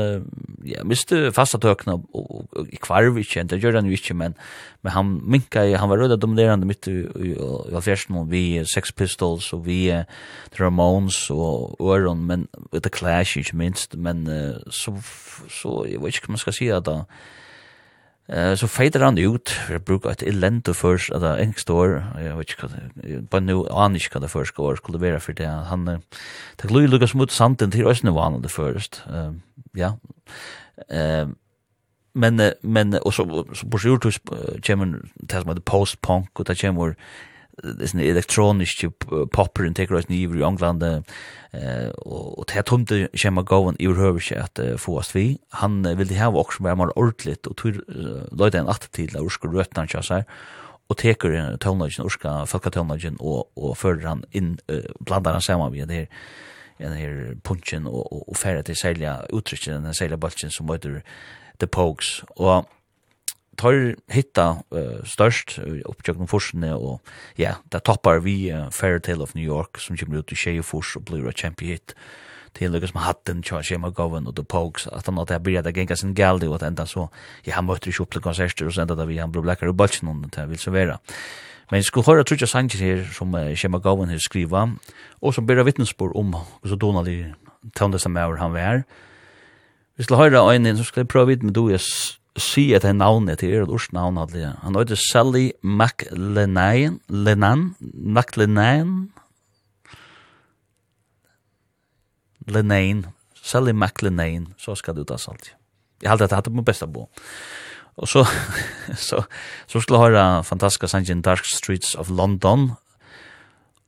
[0.66, 4.36] ja, miste fasta tøkene og, og, i kvarv ikke, det gjør han jo ikke, men,
[4.82, 9.50] men han minka, han var rødda dominerende midt i, i, i alfjersen, vi Sex Pistols
[9.56, 14.26] og vi The Ramones og Øron, men The Clash ikke minst, men
[14.70, 14.94] så,
[15.48, 17.00] så, jeg vet ikke hva man skal si det da,
[18.32, 19.50] Eh så fader han ut.
[19.68, 24.22] Vi brukar ett elände först att en stor jag vet inte på nu anish kan
[24.22, 25.84] det först går skulle vara för det han
[26.56, 29.02] det glue Lucas mot santen till ösnen var han det först.
[29.14, 29.98] Ehm ja.
[30.88, 31.34] Ehm
[32.12, 36.60] men men och så så på sjort kommer kemen tas med post punk och det
[36.60, 36.96] kommer,
[37.62, 38.84] det är elektronisk
[39.32, 44.38] popper and take right i England eh och det tomte schema gåvan i över sig
[44.38, 45.38] att få oss vi.
[45.48, 47.84] Han vill det här också mer mer ordligt och tror
[48.32, 50.24] låta en att till där skulle rötna han så här
[50.86, 51.56] och teker
[52.08, 54.58] ska fucka folkatonlagen och och för han in
[55.00, 56.08] blandar han samman vi det här
[56.96, 61.02] här punchen och och färdigt sälja uttrycken den sälja bulten som heter
[61.58, 62.64] the pokes och
[63.60, 63.76] tar
[64.12, 65.58] hitta uh, størst
[65.88, 67.00] opptjøkken forsene, og
[67.38, 70.62] ja, det toppar vi uh, Fairy Tale of New York, som kommer ut i tjej
[70.62, 71.94] og fors og blir et kjempe hit.
[72.56, 75.74] Til lykkes med hatten, tja, Shema Govan og The Pogues, at han alltid blir det
[75.76, 77.06] genga sin galdi, og at enda så,
[77.46, 79.70] ja, han møtte ikke opp til konserter, og så enda da vi han ble blekkar
[79.70, 80.98] i balsen, og det vil så være.
[81.70, 84.64] Men jeg skulle høre trutja sanger her, som uh, Shema Govan her skriva,
[85.22, 87.20] og som blir vittnesbord om, og så Donald i
[87.76, 88.82] tøndesamaur han var,
[89.96, 91.80] Vi skulle høre øynene, så skulle jeg prøve vidt med du, jeg
[92.42, 94.54] si at han navnet til er et urs navn alle.
[94.64, 99.10] Han heter Sally McLennan, Lennan, McLennan,
[102.48, 105.52] Lennan, Sally McLennan, så skal det ta salt.
[106.02, 107.08] Jeg halte at det hadde på besta bo.
[108.00, 108.24] Og så,
[109.08, 109.22] så,
[109.66, 112.72] så skulle jeg høre fantastiske sangen Dark Streets of London,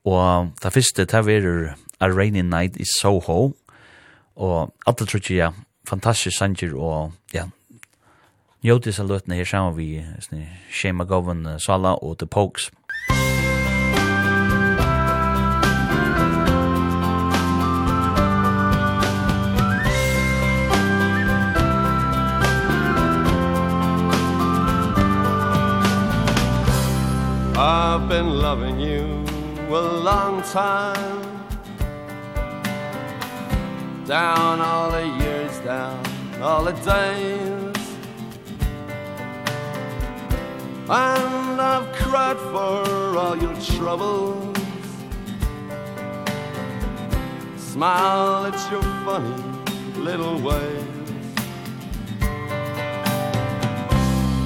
[0.04, 3.54] og det første, det var A Rainy Night i Soho,
[4.36, 5.52] og alt det tror jeg,
[5.88, 7.46] fantastisk sanger, og ja,
[8.62, 10.04] njóti seg løtna her saman vi
[10.70, 12.70] Shane McGowan Sala og The Pokes.
[27.54, 29.24] I've been loving you
[29.70, 31.22] a long time
[34.06, 36.02] Down all the years, down
[36.42, 37.71] all the days
[40.94, 44.56] And I've cried for all your troubles.
[47.56, 49.42] Smile at your funny
[49.98, 50.92] little ways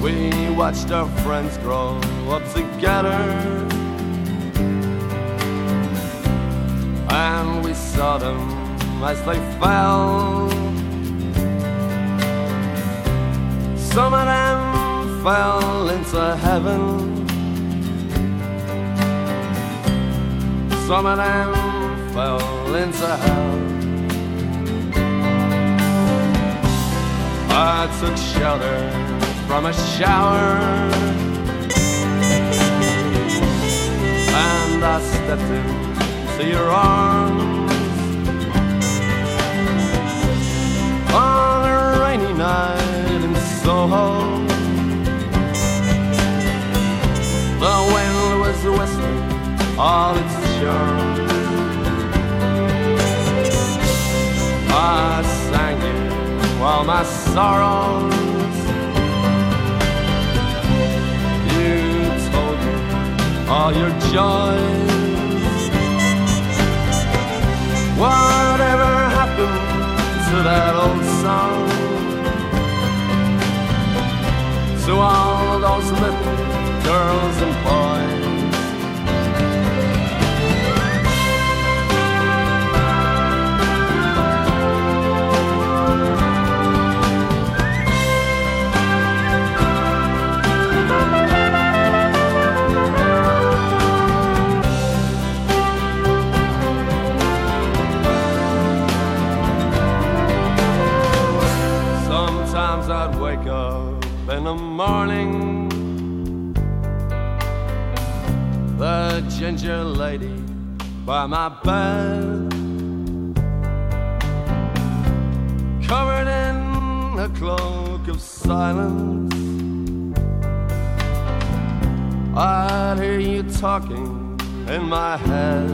[0.01, 3.09] We watched our friends grow up together.
[7.09, 8.39] And we saw them
[9.03, 10.49] as they fell.
[13.75, 14.76] Some of them
[15.27, 17.27] fell into heaven.
[20.87, 21.53] Some of them
[22.13, 23.57] fell into hell.
[27.51, 28.79] I took shelter
[29.47, 30.47] from a shower.
[34.45, 37.71] And I stepped into your arms.
[41.13, 44.56] On a rainy night in Soho.
[47.59, 51.27] The wind was whistling all its charm
[54.79, 58.13] I sang it while my sorrows.
[61.51, 61.77] You
[62.29, 62.75] told me
[63.49, 65.61] all your joys.
[67.97, 69.57] Whatever happened
[70.29, 71.86] to that old song?
[74.87, 76.37] So all those little
[76.87, 78.46] girls and boys
[111.27, 112.53] my bed
[115.85, 119.33] Covered in a cloak of silence.
[122.35, 125.69] I'd hear you talking in my head.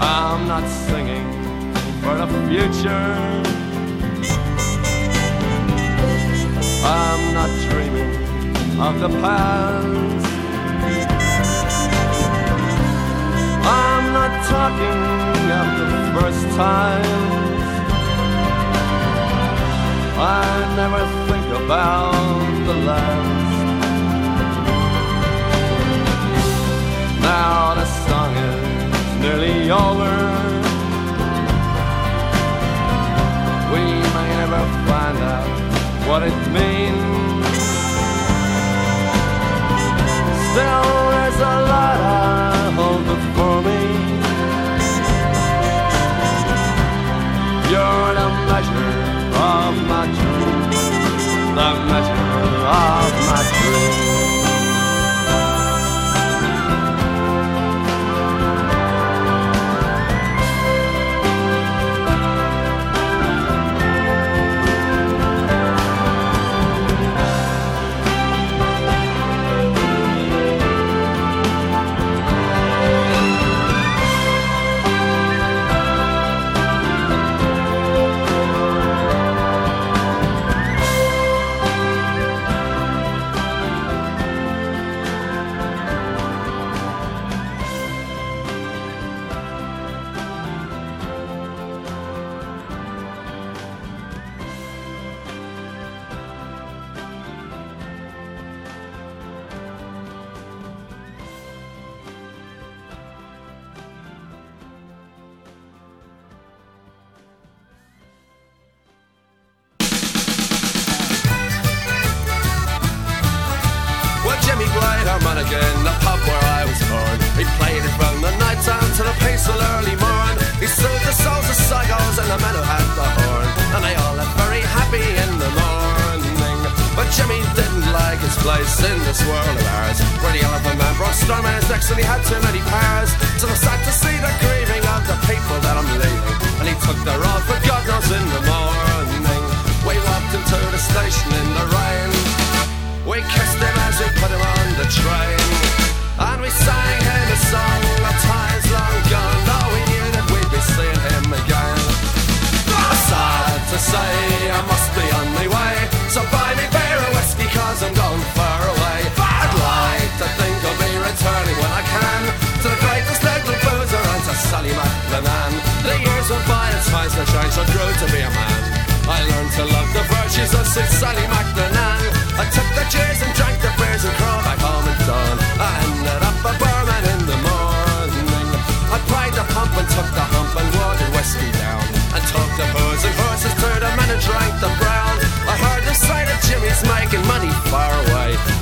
[0.00, 1.26] I'm not singing
[2.02, 3.16] for the future.
[6.84, 10.29] I'm not dreaming of the past.
[14.80, 17.04] looking at the first time.
[20.18, 20.44] I
[20.76, 22.12] never think about
[22.66, 23.50] the last.
[27.22, 30.14] Now the song is nearly over.
[33.72, 33.82] We
[34.14, 35.48] may never find out
[36.08, 37.20] what it means.
[40.50, 43.79] Still there's a lot I hold before me.
[47.90, 48.92] measure, the measure
[49.50, 50.74] of my truth,
[51.56, 52.22] the measure
[52.66, 53.99] of my truth.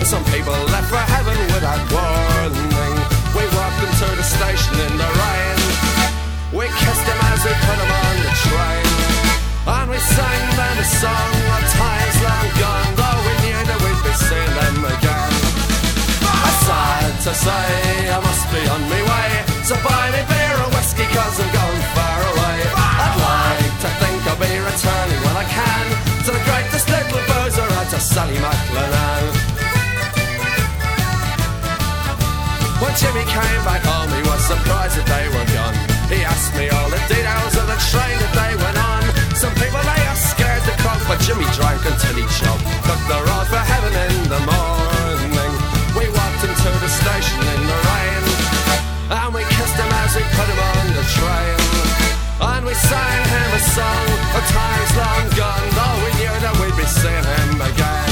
[0.08, 2.96] Some people left for heaven without warning.
[3.36, 5.58] We walked them to the station in the rain.
[6.48, 8.88] We kissed them as we put them on the train.
[9.68, 12.88] And we sang them a song of times long gone.
[12.96, 15.32] Though we knew that we'd be seeing them again.
[16.24, 19.28] I sad to say I must be on my way.
[19.68, 22.56] So buy me beer or whiskey cause I'm going far away.
[22.64, 25.84] I'd like to think I'll be returning when I can
[26.24, 29.17] To the greatest little boozer out to Sally McLennan
[32.98, 34.10] Jimmy came back home.
[34.10, 35.76] He was surprised that they were gone.
[36.10, 39.06] He asked me all the details of the train that they went on.
[39.38, 42.66] Some people they are scared to cough But Jimmy drank until he choked.
[42.90, 45.54] Took the road for heaven in the morning.
[45.94, 48.22] We walked him to the station in the rain
[49.14, 51.58] And we kissed him as we put him on the train.
[52.50, 56.74] And we sang him a song A time's long gone Though we knew that we'd
[56.74, 58.10] be seeing him again.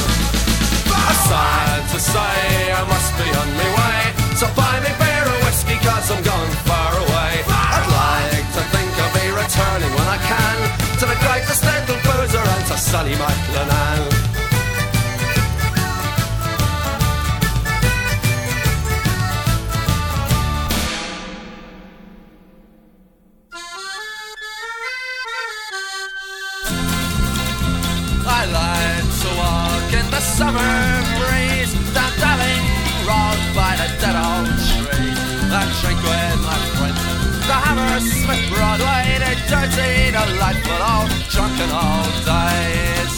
[1.27, 4.16] Sad to say I must be on my way.
[4.37, 7.33] So buy me beer and whiskey cause I'm gone far away.
[7.49, 10.57] I'd like to think I'll be returning when I can
[11.01, 12.77] To the greatest little boozer and to
[29.39, 30.96] walk in the summer.
[37.97, 43.15] Christmas Broadway They're dirty, delightful, all drunk and all dies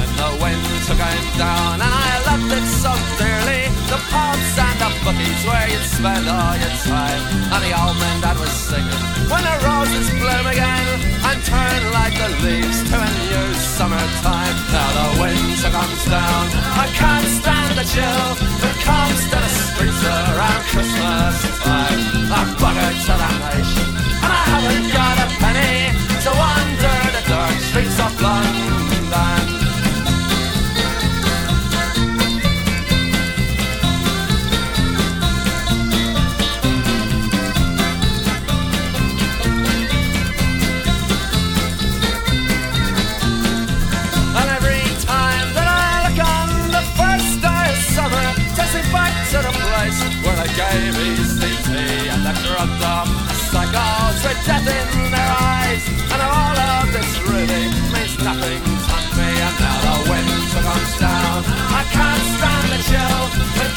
[0.00, 3.68] And the wind took him down And I loved it so dearly.
[3.92, 4.73] The pulse and
[5.04, 7.20] but each where you'd spend all your time
[7.52, 9.02] And the old man that was singing.
[9.28, 10.88] When the roses bloom again
[11.28, 16.44] And turn like the leaves to a new summertime Now the winter comes down.
[16.80, 18.28] I can't stand the chill
[18.64, 22.00] That comes to the streets around Christmas time.
[22.32, 23.88] I'm buggered to the nation
[24.24, 25.92] And I haven't got a penny
[26.24, 29.03] To wander the dark streets of London.
[50.56, 53.10] gave his things me And after a dumb
[53.50, 55.82] Psychos with death in their eyes
[56.12, 61.38] And all of this really means nothing to me And now the wind comes down
[61.80, 63.73] I can't stand the chill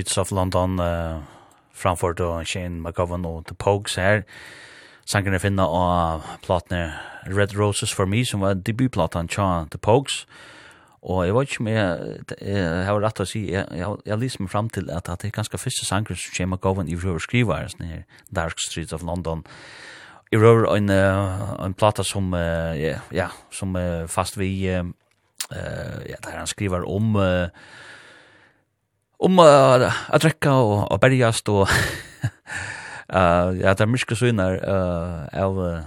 [0.00, 1.20] Streets of London uh,
[1.74, 4.22] framfor då Shane McGowan og The Pogues her.
[5.04, 6.92] Sangerne finna av platene
[7.26, 10.26] Red Roses for Me, som var debutplatan tja The Pogues.
[11.02, 14.50] Og jeg vet ikke om jeg har rett å si, jeg, jeg, jeg lyser meg
[14.52, 17.68] fram til at, at det er ganske første sanger som Shane McGowan i røver skriver,
[17.68, 19.44] sånn her Dark Streets of London.
[20.32, 22.32] I røver en, en plata som,
[23.12, 23.76] ja, som
[24.08, 24.82] fast vi, ja,
[25.50, 27.48] der han skriver om, uh,
[29.20, 31.66] om uh, å drekke og, og bergast og
[33.16, 35.80] uh, ja, det er mye synar uh, av uh,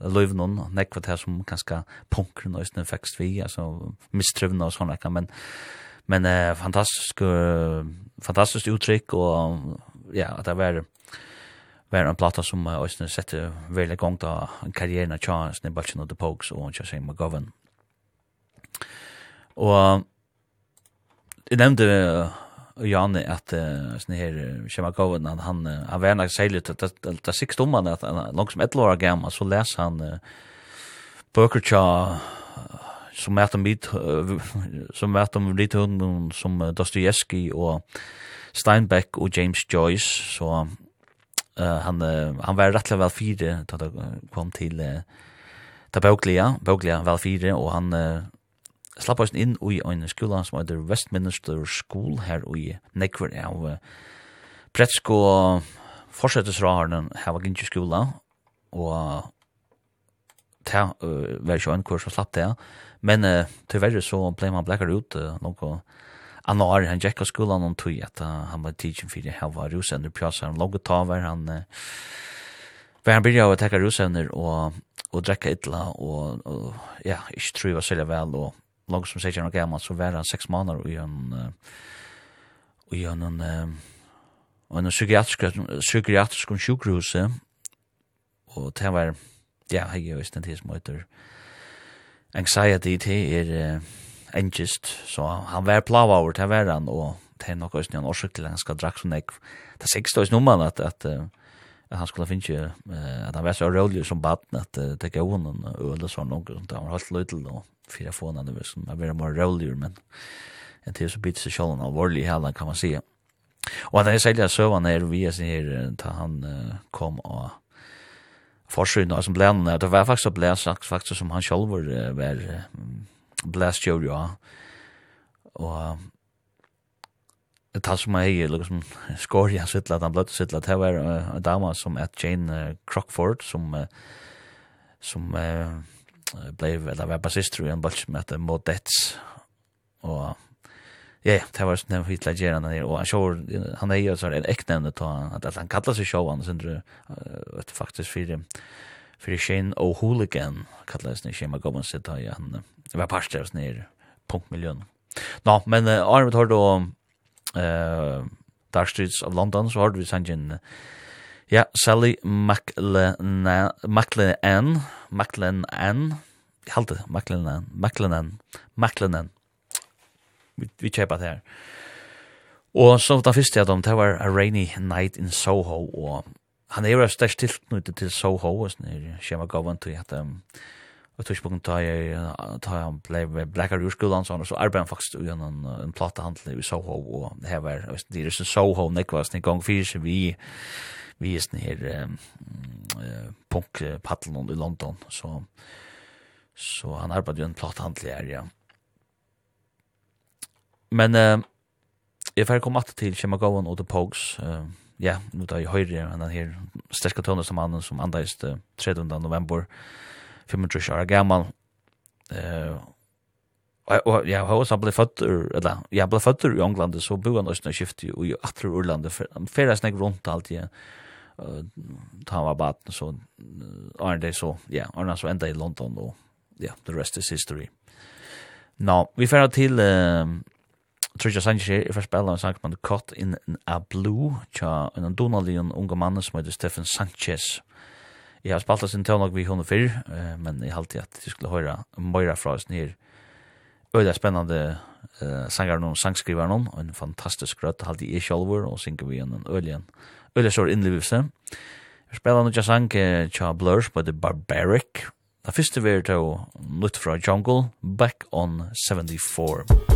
[0.00, 5.10] löven och nekva det som ganska punkren och just faktiskt vi, alltså misströvna och sådana
[5.10, 5.28] men
[6.06, 7.84] men uh, fantastisk uh,
[8.22, 9.58] fantastiskt uttryck och
[10.12, 10.84] ja, att det var
[11.88, 16.08] var en platta som uh, Øystein sette veldig gang da karrieren av Tja, Snibbalchen og
[16.08, 17.52] The Pogues og Tja Sein McGovern.
[19.56, 20.02] Og
[21.50, 22.45] jeg nevnte uh,
[22.76, 23.48] och Janne att
[23.98, 28.02] sån här Shemakoven han han han var nog sälligt att det det sex dommarna att
[28.02, 30.18] han långt som ett år gammal så läs han
[31.32, 32.16] Booker Cha
[33.14, 33.88] som mätt om bit
[34.94, 37.86] som mätt om lite hund som Dostojevskij och
[38.56, 40.68] Steinbeck och James Joyce så
[41.60, 43.92] uh, han uh, han var rätt väl fyra då det
[44.34, 45.00] kom till uh,
[45.90, 48.22] ta bokliga bokliga väl fyra och han uh,
[49.00, 53.78] slapp oss inn i en skola som heter Westminster School her i Nekver av
[54.76, 55.64] Pretsk og
[56.16, 58.02] forsettesraharen her var ikke skola
[58.76, 59.32] og
[60.66, 62.48] ta uh, var jo en kurs som slapp det
[63.06, 65.80] men uh, tyverre så ble man blekkar ut uh, noe
[66.46, 70.46] Anar han jekka skolan om tog at han var teaching fyrir her var rusender pjasa
[70.46, 71.64] han logget taver han uh,
[73.06, 74.76] han byrja å tekka rusender og,
[75.10, 78.54] og drekka ytla og, og ja, ikke tru var sælja vel og
[78.88, 81.52] långt som säger år gammal så var han sex månader i en
[82.92, 83.76] i en en
[84.70, 85.40] en psykiatrisk
[85.80, 87.16] psykiatrisk sjukhus
[88.46, 89.14] och det var
[89.70, 91.04] ja jag jo isten til som heter
[92.34, 93.80] anxiety det är er
[94.34, 98.04] angst så han var plava över det var han och det är något som han
[98.04, 99.24] orsak till han ska drakk så nek
[99.80, 101.30] det sex då är nummer att at, att
[101.98, 102.72] han skulle finne
[103.28, 106.48] att han var så rolig som baden at det gav honom og eller sånn og
[106.70, 109.96] han var helt løydel og för att få en annan som är mer roligare men
[110.82, 113.00] en till så bit så själva allvarlig hela kan man se.
[113.80, 116.44] Och att jag säger så var när vi är här ta han
[116.90, 117.50] kom och
[118.68, 122.62] forsyn och som blända det var faktiskt blä sagt faktiskt som han själv var var
[123.44, 124.36] blast jo ja.
[125.52, 125.98] Och
[127.72, 128.82] det tar som jag är liksom
[129.18, 130.92] skår jag sittla att han blöt sittla det var
[131.36, 133.86] en dama som ett Jane Crockford som
[135.00, 135.34] som
[136.50, 139.18] blev eller var bassist tror jag en bulch med det Modets
[140.00, 140.36] och
[141.22, 144.44] ja det var sån hit lägger han och han kör han är ju så en
[144.44, 146.82] äkta ta att han kallar sig showan sen tror
[147.60, 148.40] att faktiskt för
[149.18, 152.62] för Shane och Hooligan kallas ni schema går man sitta i han
[152.92, 153.88] var pastors ner
[154.26, 154.84] punktmiljön.
[155.42, 156.86] Nå, men Arvid har då
[157.60, 158.24] eh
[158.70, 160.58] Dark Streets of London så har vi sanjen
[161.50, 164.80] Ja, Sally McLennan, McLennan,
[165.10, 165.64] McLennan,
[166.66, 168.40] jeg halte McLennan, McLennan,
[168.74, 169.30] McLennan.
[170.56, 171.38] Vi, vi kjøper det her.
[172.74, 176.24] Og så da første jeg dem, det var A Rainy Night in Soho, og
[176.74, 180.40] han er jo størst tilknyttet til Soho, og sånn er skjema gavan til at um,
[181.16, 182.18] Og tidspunktet ta jeg,
[182.60, 186.58] da jeg ble blekkere i skolen, så, så arbeidet han faktisk i en, en platehandel
[186.58, 190.34] i Soho, og det her var, det er så Soho, nekvast, en gang fyrir vi
[191.18, 195.42] vi er sån her eh punk paddeln i London så
[196.56, 198.42] så han arbeidde jo en platthandel her, ja.
[200.90, 201.38] Men eh
[202.36, 204.64] jeg får komma til till Chemagowan och The Pogues, eh
[204.98, 206.54] ja, nu då i höjre han her
[206.90, 209.66] sterske tonen som mannen som andades 3 november
[210.48, 211.46] 25 år gammal.
[212.32, 212.78] Uh,
[213.86, 217.46] og ja, hva han ble født, eller ja, ble født i England, så bo han
[217.46, 220.66] også når skiftet i Atre Urlandet, for han ferdes nek rundt alltid,
[222.26, 223.12] ta var baten så
[224.00, 226.14] Arne det så ja Arne så ända i London då
[226.58, 227.68] ja the rest is history.
[228.78, 230.28] Nå, vi fer til uh,
[231.18, 235.72] Trisha Sanchez i første spillet en sang man Caught in a Blue tja en donalion
[235.72, 237.60] unge mann som heter Stefan Sanchez.
[238.44, 239.88] Jeg har spalt sin tøvnok vi henne før,
[240.38, 242.94] men jeg halte at jeg skulle høre Moira fra oss nere
[243.96, 244.78] øyla spennende
[245.22, 249.46] uh, sangeren og sangskriveren og en fantastisk rødt halte jeg selv og synger vi en
[249.48, 249.80] øyla
[250.36, 251.24] Ulla sår innlivelse.
[252.16, 255.08] spela nu just anke tja Blurs på The Barbaric.
[255.46, 259.95] Det første vi er til nytt fra Jungle, Back on 74.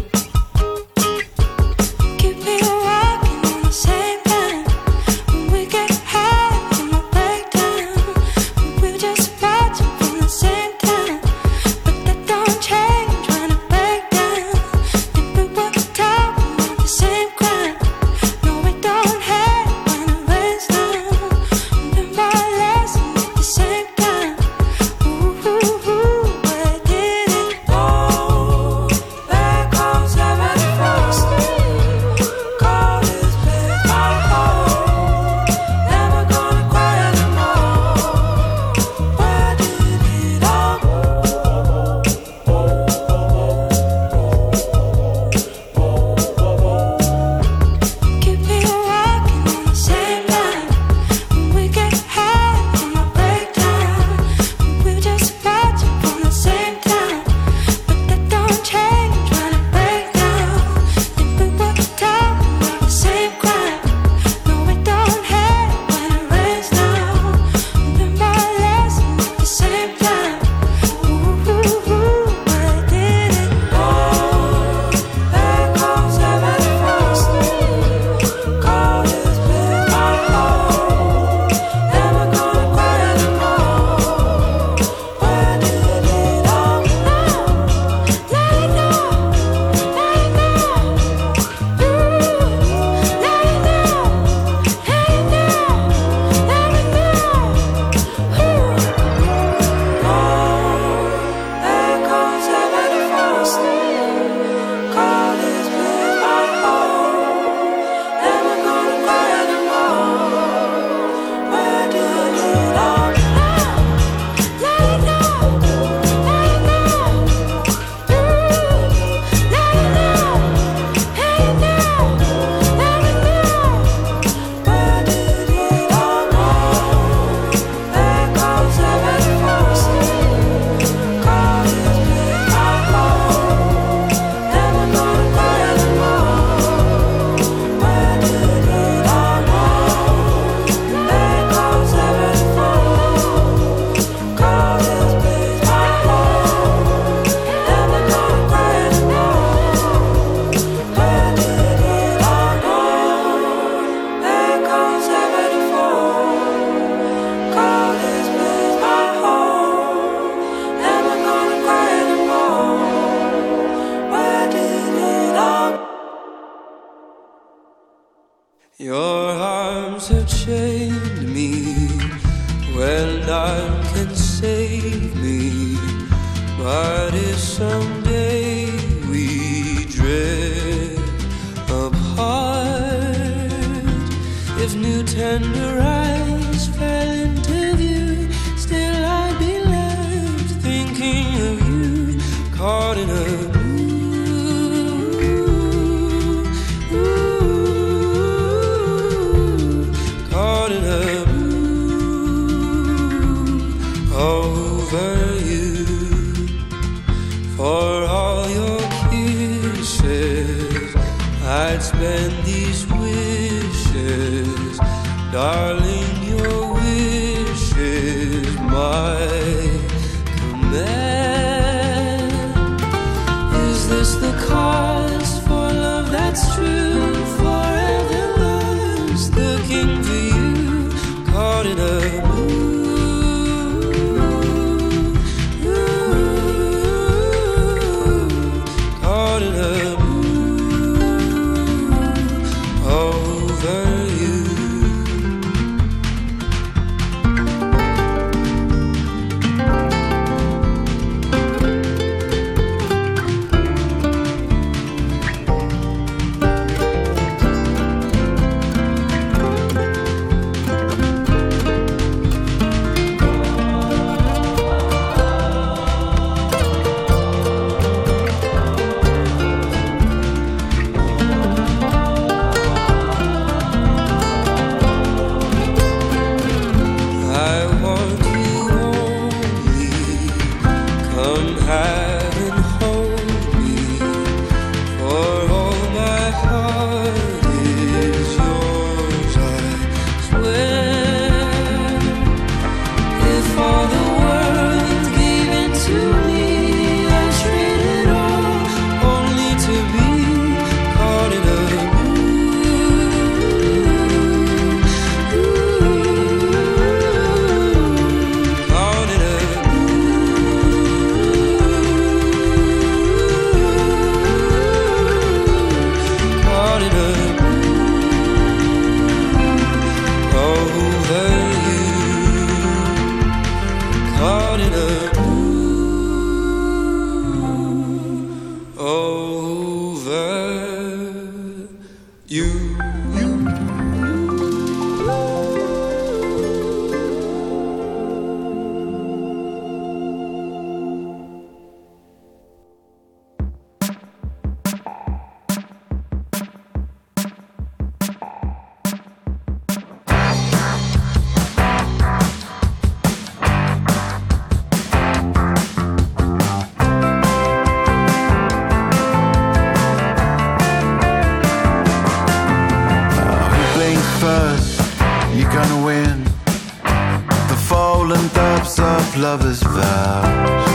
[368.10, 370.68] rolling thoughts of lovers vows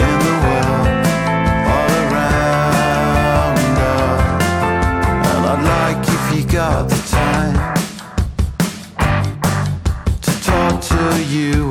[0.00, 0.86] in the world
[1.72, 4.44] all around us.
[5.50, 7.56] I'd like if you got the time
[10.22, 11.69] to talk to you.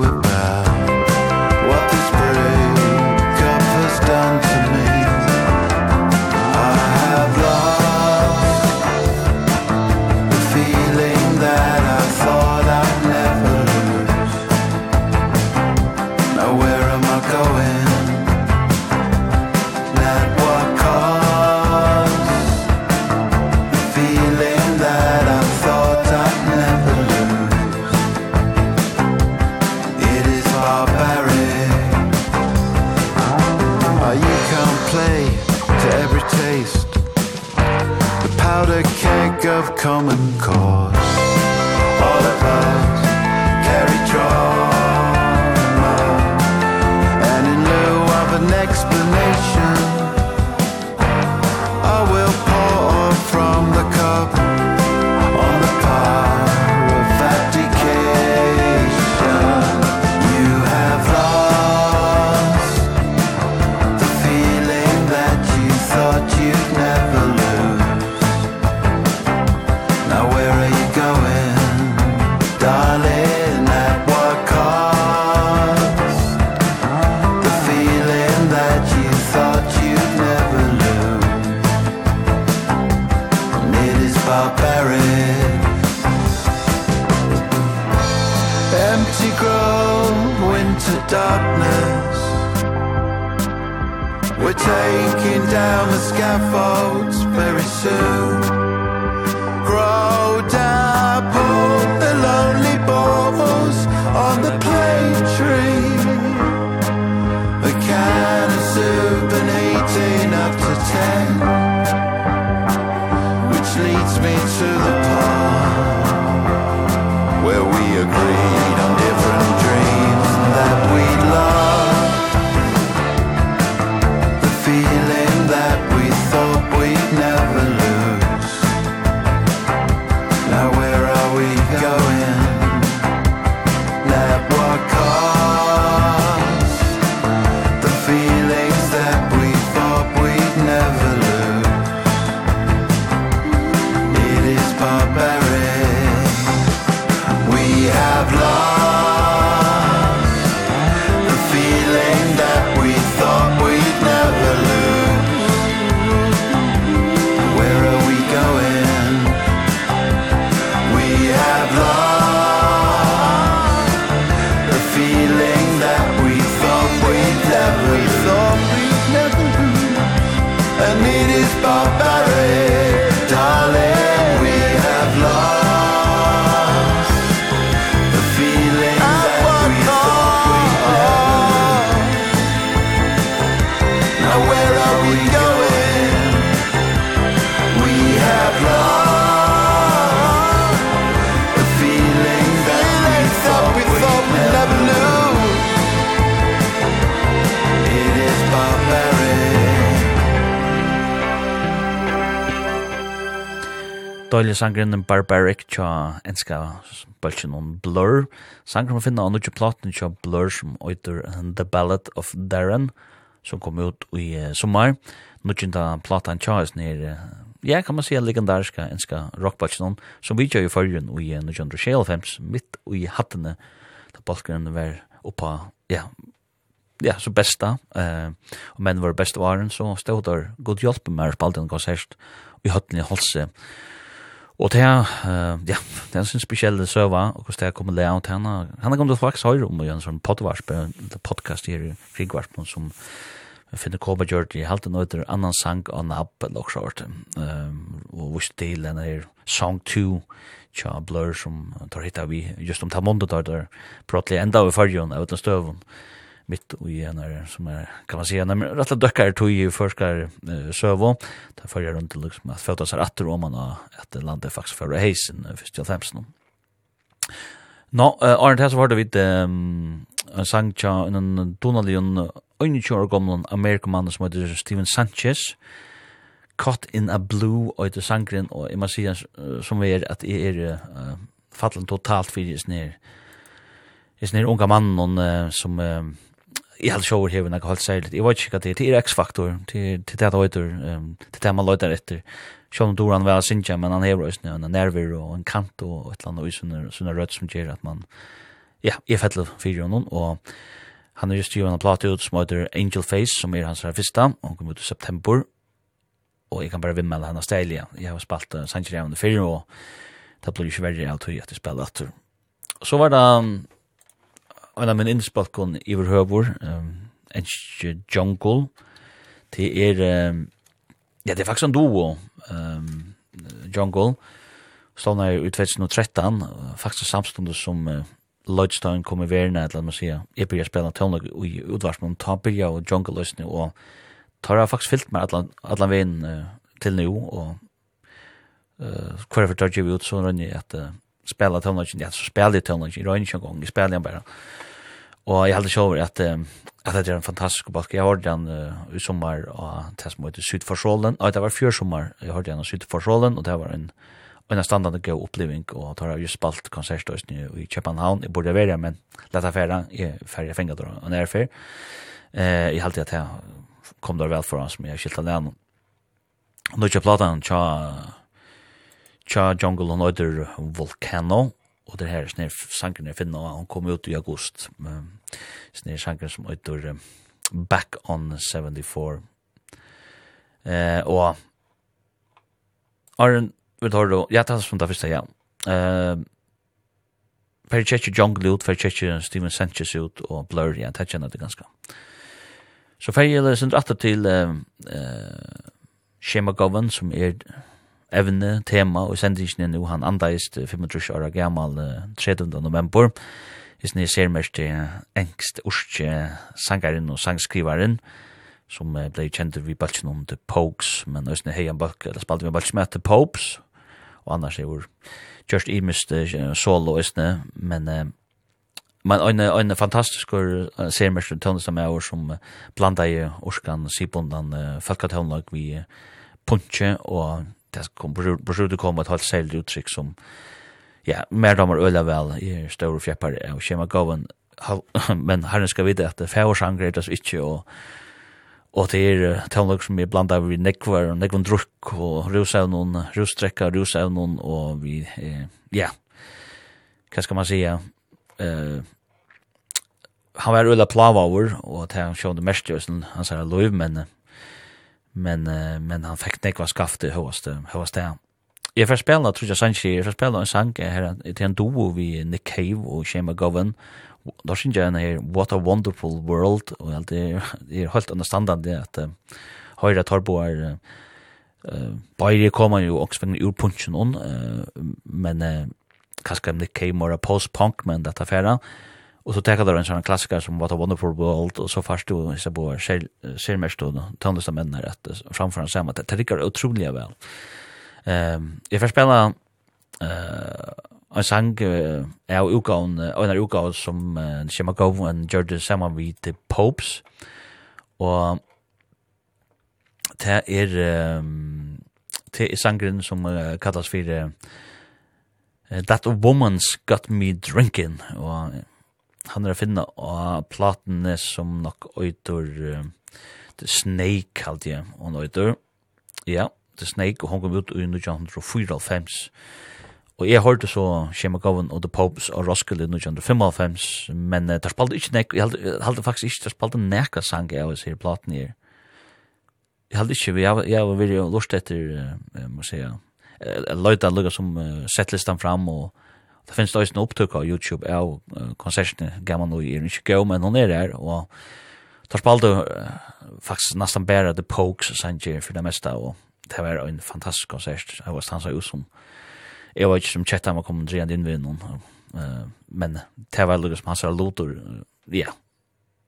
[204.39, 205.85] døylig sangren Barbaric tja
[206.23, 206.79] enska
[207.19, 208.29] bølgen om Blur.
[208.63, 211.25] Sangren man finna anutje platen tja Blur som oitur
[211.57, 212.87] The Ballad of Darren
[213.43, 214.95] som kom ut i uh, sommar.
[215.43, 217.03] Nutjenta platan tja is nir,
[217.67, 221.75] ja kan man säga legendariska enska rockbølsen som vi tja i fyrjun i uh, nutjenta
[221.75, 223.57] sjelfems mitt i hattene
[224.15, 226.07] da balkeren var oppa, ja,
[227.03, 228.31] ja, så besta, eh,
[228.75, 231.67] og menn var best varen, så stod der god hjelp med meg på alt den
[231.71, 232.15] konsert,
[232.55, 233.49] og i høtten i halse,
[234.59, 235.07] Og det er,
[235.69, 238.55] ja, det er en sånn spesiell søva, og hvordan det er kommet lea ut henne.
[238.83, 241.93] Henne kom til faktisk høyre om å gjøre en sånn podvarsp, en podcast her i
[242.17, 242.89] Krigvarspen som
[243.77, 247.05] finner kåpa gjørt i halte noe etter annan sang av Nab, eller også hørt.
[247.37, 250.19] Um, og vist til henne her Song 2,
[250.75, 253.67] tja Blur, som tar hitta vi, just om Tamondo tar der,
[254.09, 255.79] pratelig enda av fargen, av utan støvun
[256.49, 260.71] mitt i henne som er, kan man säga, när rätta döckar tog ju forskar uh,
[260.71, 261.15] sövo,
[261.55, 264.77] där följer runt till liksom att fötas sig attor om man har att landet faktiskt
[264.77, 266.25] för heisen först till femsen.
[267.89, 272.29] Nå, no, uh, Arne, her så var det vidt um, en sang tja en Donalion
[272.59, 275.55] 21 gamle amerikamann som heter Steven Sanchez.
[276.57, 279.07] Caught in a Blue og etter sangren, og jeg må si
[279.63, 281.13] som er at jeg er uh,
[281.51, 282.91] fattelen totalt fyrir i snir.
[284.21, 285.79] I snir unga mannen uh, som...
[285.79, 286.28] Uh,
[286.79, 288.17] i all show her när jag hållt sig lite.
[288.17, 291.53] Jag vet inte vad det är till X-faktor till till det åter ehm till det
[291.53, 292.23] man letar efter.
[292.73, 296.13] Sean Duran var synja men han har just nu en nerver och en kant och
[296.13, 298.03] ett land och såna såna rött som gör att man
[298.81, 300.37] ja, jag fäller för honom och
[301.13, 304.33] han har just gjort en platta ut som heter Angel Face som är hans första
[304.41, 305.43] och kommer ut i september.
[306.49, 307.87] Och jag kan bara vimma han har ställa.
[307.97, 309.67] Jag har spalt Sanchez under fyra och
[310.39, 312.11] det blir ikke verre värre allt at jeg spiller etter.
[312.81, 313.19] Så var det
[314.81, 316.91] en av min innspalkon i vår høver, um,
[317.35, 317.49] en
[318.13, 318.67] jungle,
[319.55, 320.45] det er, um,
[321.25, 322.17] ja, det er faktisk en duo,
[322.49, 323.15] um,
[323.75, 324.13] jungle,
[324.99, 326.43] stavna er i 2013,
[326.77, 328.03] faktisk samstundet som uh,
[328.49, 332.71] Lloydstein kom i verna, eller man sier, jeg byrja spela tøvnlag i utvarsmån, ta byrja
[332.73, 333.75] og jungle løsning, og
[334.45, 336.47] tar jeg faktisk fyllt med allan, allan veien uh,
[336.81, 337.57] til nu, og
[338.79, 340.89] uh, hver for tar vi ut, så rønner jeg at uh,
[341.27, 344.05] spela tøvnlag, ja, så spela jeg tøvnlag, jeg rønner ikke en gang, jeg spela jeg
[344.07, 344.23] bare,
[345.29, 347.93] Og jeg heldig sjåver at, at det er en fantastisk balk.
[347.93, 351.19] Jeg hørte den uh, i sommer og det som heter Sydforsålen.
[351.19, 353.91] Og det var fjør sommer jeg hørte den i Sydforsålen, og det var en
[354.49, 358.23] en standard god oppleving og tar jeg just spalt konsertøysene i København.
[358.23, 358.97] Jeg burde være, men
[359.33, 361.47] lett affæra, jeg færre fengat og nærfær.
[362.33, 363.27] Eh, jeg halte at jeg
[364.01, 365.51] kom der vel foran som jeg skilt ned.
[366.73, 367.59] Og nå kjøp platan tja,
[369.29, 371.51] tja Jungle og Nøyder Volcano,
[371.85, 374.69] og det her snir sangen jeg finner, han kom ut i august.
[374.77, 375.18] Men
[375.73, 376.95] Sen er sjanger som utor
[377.51, 379.21] Back on 74.
[380.65, 381.37] Eh, og
[383.19, 385.21] Arjen, vi tar då, ja, tas som det første, ja.
[385.67, 386.15] Eh,
[387.69, 391.39] Per tjekkje Jungle ut, per tjekkje Steven Sanchez ut, og Blur, ja, det kjenner det
[391.39, 391.63] ganske.
[392.99, 394.55] Så fer jeg leser atter til eh,
[396.19, 397.35] Shemagoven, som er
[398.11, 401.77] evne, tema, og sendingen er nå, han andeist 25 år gammal
[402.17, 402.49] 30.
[402.61, 403.11] november.
[403.13, 404.59] Eh, hvis ni ser mest
[405.15, 406.29] engst urske
[406.67, 407.99] sangaren og sangskrivaren,
[408.69, 412.45] som ble kjent vi balsen om The Pogues, men også hei en balk, eller spalte
[412.45, 413.59] vi en med The Popes,
[414.25, 414.81] og annars er jo
[415.51, 418.13] Just Imist mist solo også, men
[419.03, 420.31] men en en fantastisk
[420.89, 422.31] sermester tonus som er som
[422.75, 425.83] blanda i orskan sibundan folkatonlag vi
[426.45, 428.21] punche og det kom på
[428.67, 430.15] det kom at halt selv uttrykk som
[431.09, 434.27] ja, mer damer øyla vel, i store fjeppar og kjema Govan,
[435.29, 437.65] men herren skal vite at det fævarsanger er det ikke, og
[438.77, 443.71] og det er tonlag som er blanda vi nekvar, og nekvar drukk, og rusevnun, russtrekka,
[443.73, 445.89] rusevnun, og vi, eh, ja,
[447.09, 447.79] hva skal man sija,
[448.37, 448.77] eh,
[450.39, 454.05] han var ulla plava over, og det han sjående mest i han hans hans men
[455.13, 455.43] men
[455.87, 458.13] men han fekk nekva skafte i høyast, høyast det.
[458.79, 461.89] Jeg får spela, tror jeg Sanchi, jeg får spela en sang her til en duo
[461.97, 463.73] vi Nick Cave og Shema Govan.
[464.47, 468.77] Da synes jeg her What a Wonderful World, og alt det er helt understandard det
[468.79, 468.99] at
[469.81, 470.77] høyre Torbo er
[472.17, 474.15] bare kommer jo også fengende ur punchen on,
[475.03, 475.43] men
[476.23, 478.57] kanskje Nick Cave more post-punk, men dette færa.
[479.25, 482.07] Og så tekker det en sånn klassiker som What a Wonderful World, og så først
[482.07, 485.95] du, hvis jeg bor, ser mest og tøndeste menn her, at framfor han sammen.
[485.95, 487.11] Det rikker utrolig vel.
[488.09, 489.33] Ehm jag får spela
[490.01, 490.73] eh
[491.15, 491.57] en sang
[492.29, 494.17] av utgåvan av en utgåva som
[494.49, 497.03] Shema Govan George samman vid The Popes.
[497.99, 498.39] Og
[500.19, 500.67] det er
[502.37, 503.25] det er sangren som
[503.61, 504.31] kallas for
[505.87, 508.01] That Woman's Got Me Drinking.
[508.15, 508.53] Og
[509.27, 512.83] han er å finne av platene som nok øyder
[513.65, 515.55] Snake, halte jeg, og han øyder.
[516.27, 516.47] Ja,
[516.85, 519.29] Snake, og hun kom ut i 1994.
[520.19, 524.57] Og jeg hørte så Shema Govan og The Popes og Roskilde i 1995, men uh,
[524.59, 525.49] der spalte ikke nek, jeg
[525.81, 528.51] halte faktisk ikke, der spalte neka sang jeg hos her platen her.
[529.91, 531.75] Jeg halte ikke, jeg, jeg var veldig lust etter,
[532.35, 532.99] jeg må si, uh,
[533.79, 535.93] løyta lukka som uh, settlistan fram, og
[536.47, 540.25] det finnes også en opptøk av YouTube av uh, konsertene, gammal og er ikke gøy,
[540.27, 541.31] men hun er der, og
[542.11, 542.87] der spalte uh,
[543.39, 546.15] faktisk nesten bare The Pokes sanger for det meste, og
[546.49, 547.99] det var en fantastisk konsert.
[548.01, 548.85] Jeg var stansa ut som,
[549.75, 551.79] jeg var ikke som kjettet med å komme drejende inn ved noen,
[552.13, 552.97] Uh, men
[553.35, 554.55] det var lukket som hans var lotor,
[555.13, 555.29] ja,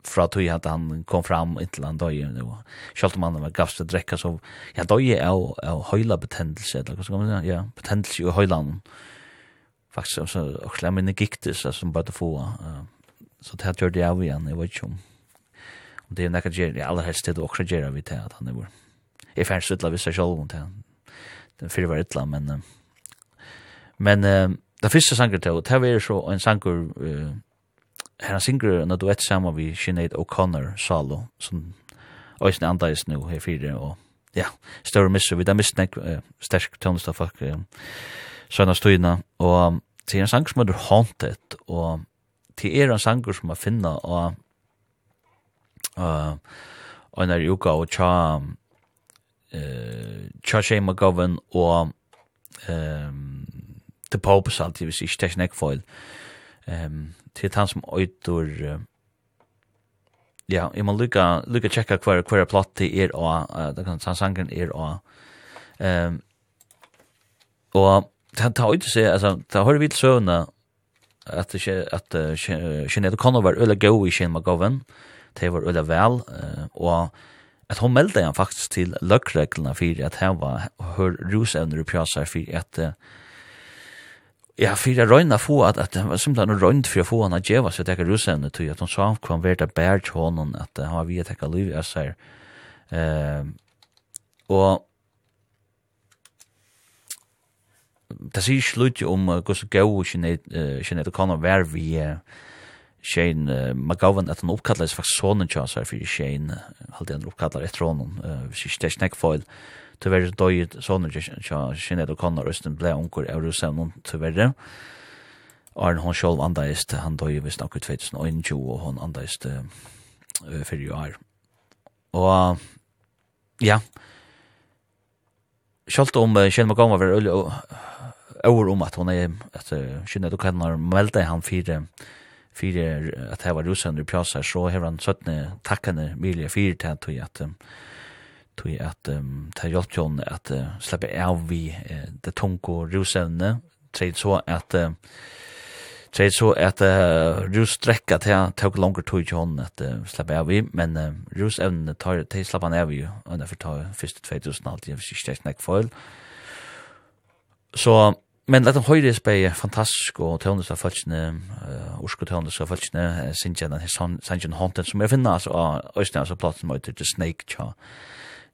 [0.07, 2.23] fra tog at han kom fram inntil han døg,
[2.97, 4.31] selv om han var gavst til å drekke, så
[4.77, 5.53] ja, døg er jo
[5.91, 8.81] høyla betendelse, eller hva skal man si, ja, betendelse i høylanen,
[9.93, 12.33] faktisk, så, og slem inn i giktis, som bare til få,
[13.45, 14.99] så det her gjør det av igjen, jeg vet ikke om,
[16.07, 18.17] om det er nekka gjer, ja, aller helst det du også gjer av i det,
[18.17, 18.73] at han er vore
[19.35, 20.61] jeg fanns utla vissa jeg selv om det,
[21.59, 22.63] den fyrir var utla, men,
[23.97, 24.49] men uh,
[24.83, 27.31] det første sanger til, det var så en sanger, uh,
[28.21, 31.73] her han synger en duett sammen vi Sinead O'Connor, solo som
[32.43, 33.97] Øysen andais nu her fyrir, og
[34.35, 34.45] ja,
[34.83, 35.43] større misser, vi.
[35.43, 35.97] Da misser nek,
[36.41, 37.37] stersk tøvnestafak,
[38.49, 42.01] Sønna Støyna, og det er en sanger som heter Haunted, og
[42.61, 44.33] det er en sanger som man finner, og
[47.11, 48.39] og en er uka og tja
[49.51, 51.91] eh Chache McGovern og
[52.69, 53.45] ehm
[54.11, 55.81] The Pope salt det er ikke foil.
[56.67, 58.47] Ehm til han som øytur
[60.49, 64.15] ja, jeg må lukka lukka checka hver, hver plott til er og det kan han
[64.15, 64.97] sangen er og
[65.79, 66.21] ehm
[67.73, 70.45] og han tar ut seg altså ta har vi såna
[71.27, 72.39] at det at
[72.89, 74.81] Sinead Connor var øla go i Shane McGovern.
[75.39, 77.09] Det var øla vel uh, og
[77.71, 82.27] at hon meldde han faktisk til løkreglene for at han var hør rusevner og pjasar
[82.27, 82.81] for at
[84.59, 87.37] ja, for jeg røyna få at, at det var simpelthen røynt for å få han
[87.37, 90.53] at djeva seg tekka rusevne til at hon sa hva han vært bær til honom
[90.59, 92.15] at han var via tekka liv jeg sier
[92.91, 93.47] eh,
[94.51, 94.83] og
[98.11, 102.19] det sier slutt om hvordan gau det kan være vi eh,
[103.01, 106.59] Shane McGowan at han oppkallar seg faktisk sonen tjans her Shane
[106.99, 108.19] halde han oppkallar etter honom
[108.51, 109.45] hvis ikke det er snackfoil
[110.01, 114.51] tyverre døy sonen tjans Shane Ed O'Connor Østen ble onkur av Rusevnon tyverre.
[115.75, 119.47] Arne hon sjolv andaist han døy vi snakk 2021 og hon andaist
[120.67, 121.01] fyrir jo
[122.11, 122.57] og
[123.61, 123.79] ja.
[125.87, 127.33] Sjolv om Shane McGowan var veldig
[128.45, 129.73] over om at hon er at
[130.05, 131.87] Shane Ed O'Connor meldte han fyrir
[132.53, 137.41] fyrir at hava rusander pjasa så har han søttne takkane milja fyrir til at at
[137.41, 141.75] att at att ta hjelpt jon at släppa sleppa av vi
[142.25, 143.61] det tonko rusevne
[143.93, 144.75] trade så at
[146.13, 150.49] Så så at uh, rus strekka til tok longer tui jon at uh, sleppa av
[150.49, 154.87] vi men uh, rusevne tar til sleppa av vi og derfor tar fyrst 2000 alt
[154.87, 155.87] jeg visst ikke nek foil.
[157.75, 158.13] Så
[158.47, 161.21] men at høyre spei fantastisk og tøvnes av falskene,
[161.61, 163.85] uh, ursko tøvnes av falskene, Sinjan og
[164.25, 167.71] Sinjan Haunted, som jeg finner altså og Øystein, altså platen som heter The Snake, tja,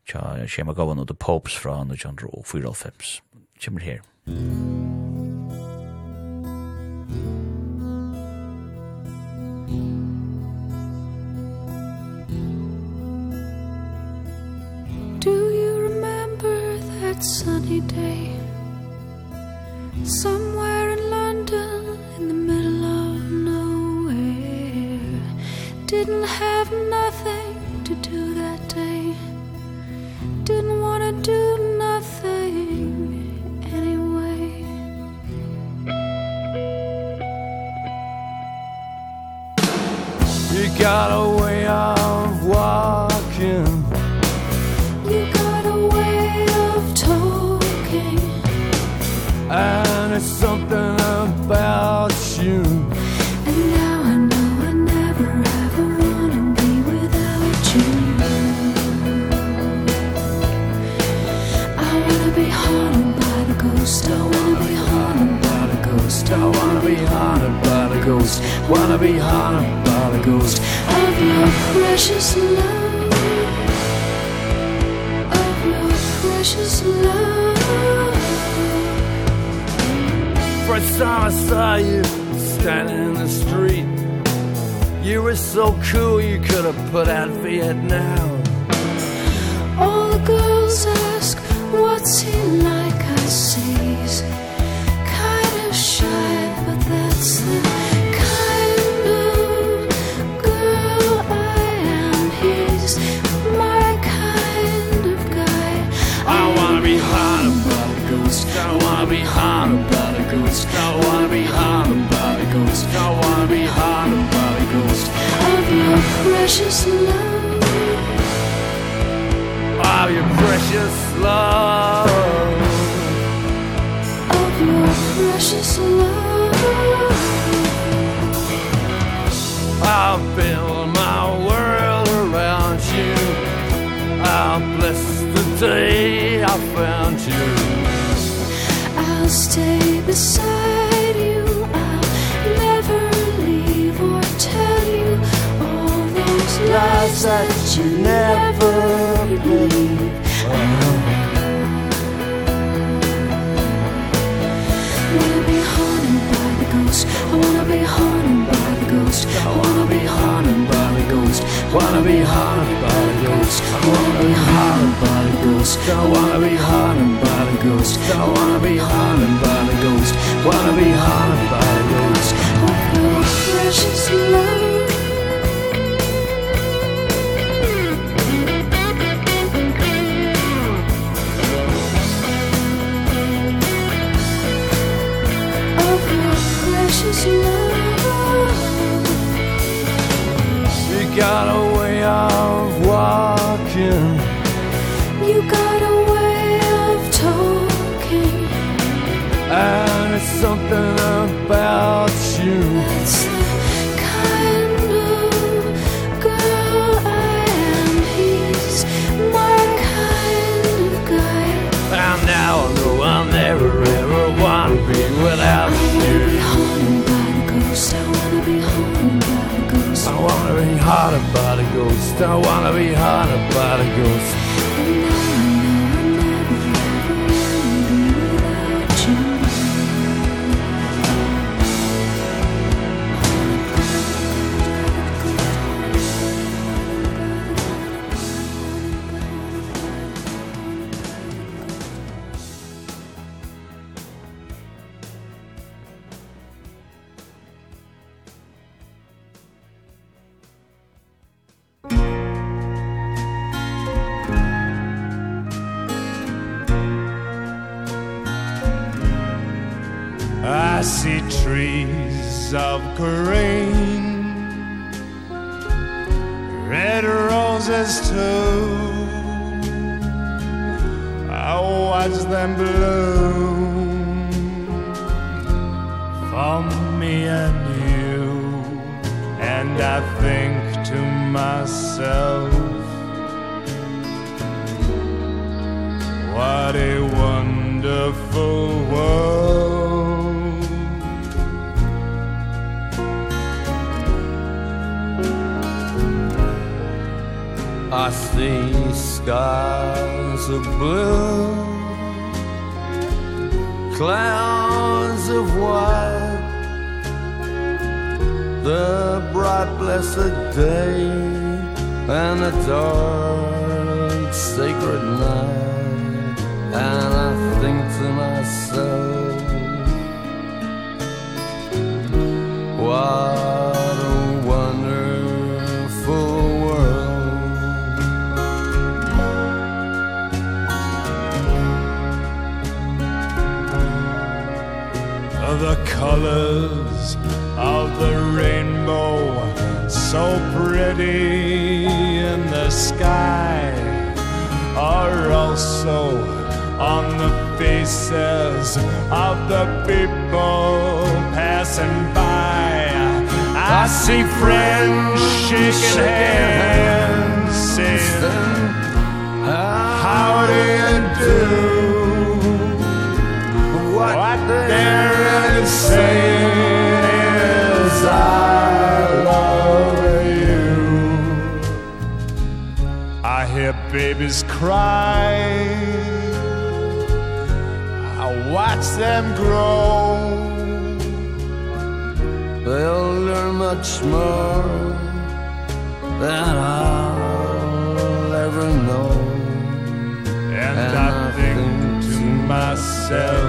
[0.09, 3.21] tja, Shema Govan og The Popes fra 1904,
[3.63, 3.99] kommer her.
[15.19, 18.26] Do you remember that sunny day
[20.07, 25.21] Somewhere in London in the middle of nowhere.
[25.85, 29.13] Didn't have nothing to do that day.
[30.45, 34.63] Didn't want to do nothing anyway.
[40.53, 41.96] You got away on
[68.07, 70.57] ghost Wanna be haunted by the ghost
[71.01, 72.27] Of your precious
[72.57, 73.11] love.
[75.43, 75.89] Of your
[76.21, 76.73] precious
[77.05, 78.17] love
[80.67, 82.03] First time I saw you
[82.57, 83.87] Standing in the street.
[85.07, 88.29] You were so cool you could have put out Vietnam.
[89.79, 91.37] All the girls ask
[91.71, 93.01] what's he like?
[93.19, 93.86] I say
[120.67, 122.09] precious love.
[124.29, 126.53] Of your precious love
[129.81, 133.15] I'll build my world around you.
[134.23, 137.45] I'll bless the day I found you.
[138.97, 141.45] I'll stay beside you.
[141.73, 142.09] I'll
[142.65, 143.01] never
[143.45, 145.09] leave or tell you
[145.61, 149.07] All those lies that you never
[149.43, 149.76] believed
[161.77, 163.61] wanna be haunted by the ghost.
[163.61, 165.77] I wanna be haunted by the ghost.
[165.89, 167.93] I wanna be haunted by the ghost.
[168.21, 170.13] I wanna be haunted by the ghost.
[170.47, 172.29] Wanna be haunted by the ghost.
[172.65, 172.75] Oh,
[173.51, 174.67] precious love
[186.87, 187.56] precious love.
[200.41, 200.93] something
[201.45, 202.61] about you.
[203.01, 204.77] It's the kind
[205.09, 208.85] of girl I am He's
[209.33, 209.59] my
[209.89, 211.45] kind of guy.
[212.05, 216.85] And now I know I'll never ever want to be without I you I wanna
[216.85, 220.77] be haunted by the ghost I wanna be haunted by the ghost I wanna be
[220.77, 224.36] haunted by the ghost I wanna be haunted by the ghost
[315.07, 316.39] night
[316.73, 319.16] And I think to myself
[349.57, 352.65] the people passing by.
[353.55, 356.03] I see friends shaking
[356.61, 357.55] hands.
[357.73, 357.99] Saying
[360.03, 361.45] How do you do?
[363.97, 367.03] What they're saying
[367.83, 368.13] is I
[369.29, 370.01] love
[370.43, 370.65] you.
[373.23, 376.16] I hear babies crying
[378.77, 380.17] watch them grow.
[382.63, 384.63] They'll learn much more
[386.19, 389.11] Than I'll ever know.
[390.25, 393.46] And, and I, I think, think to myself.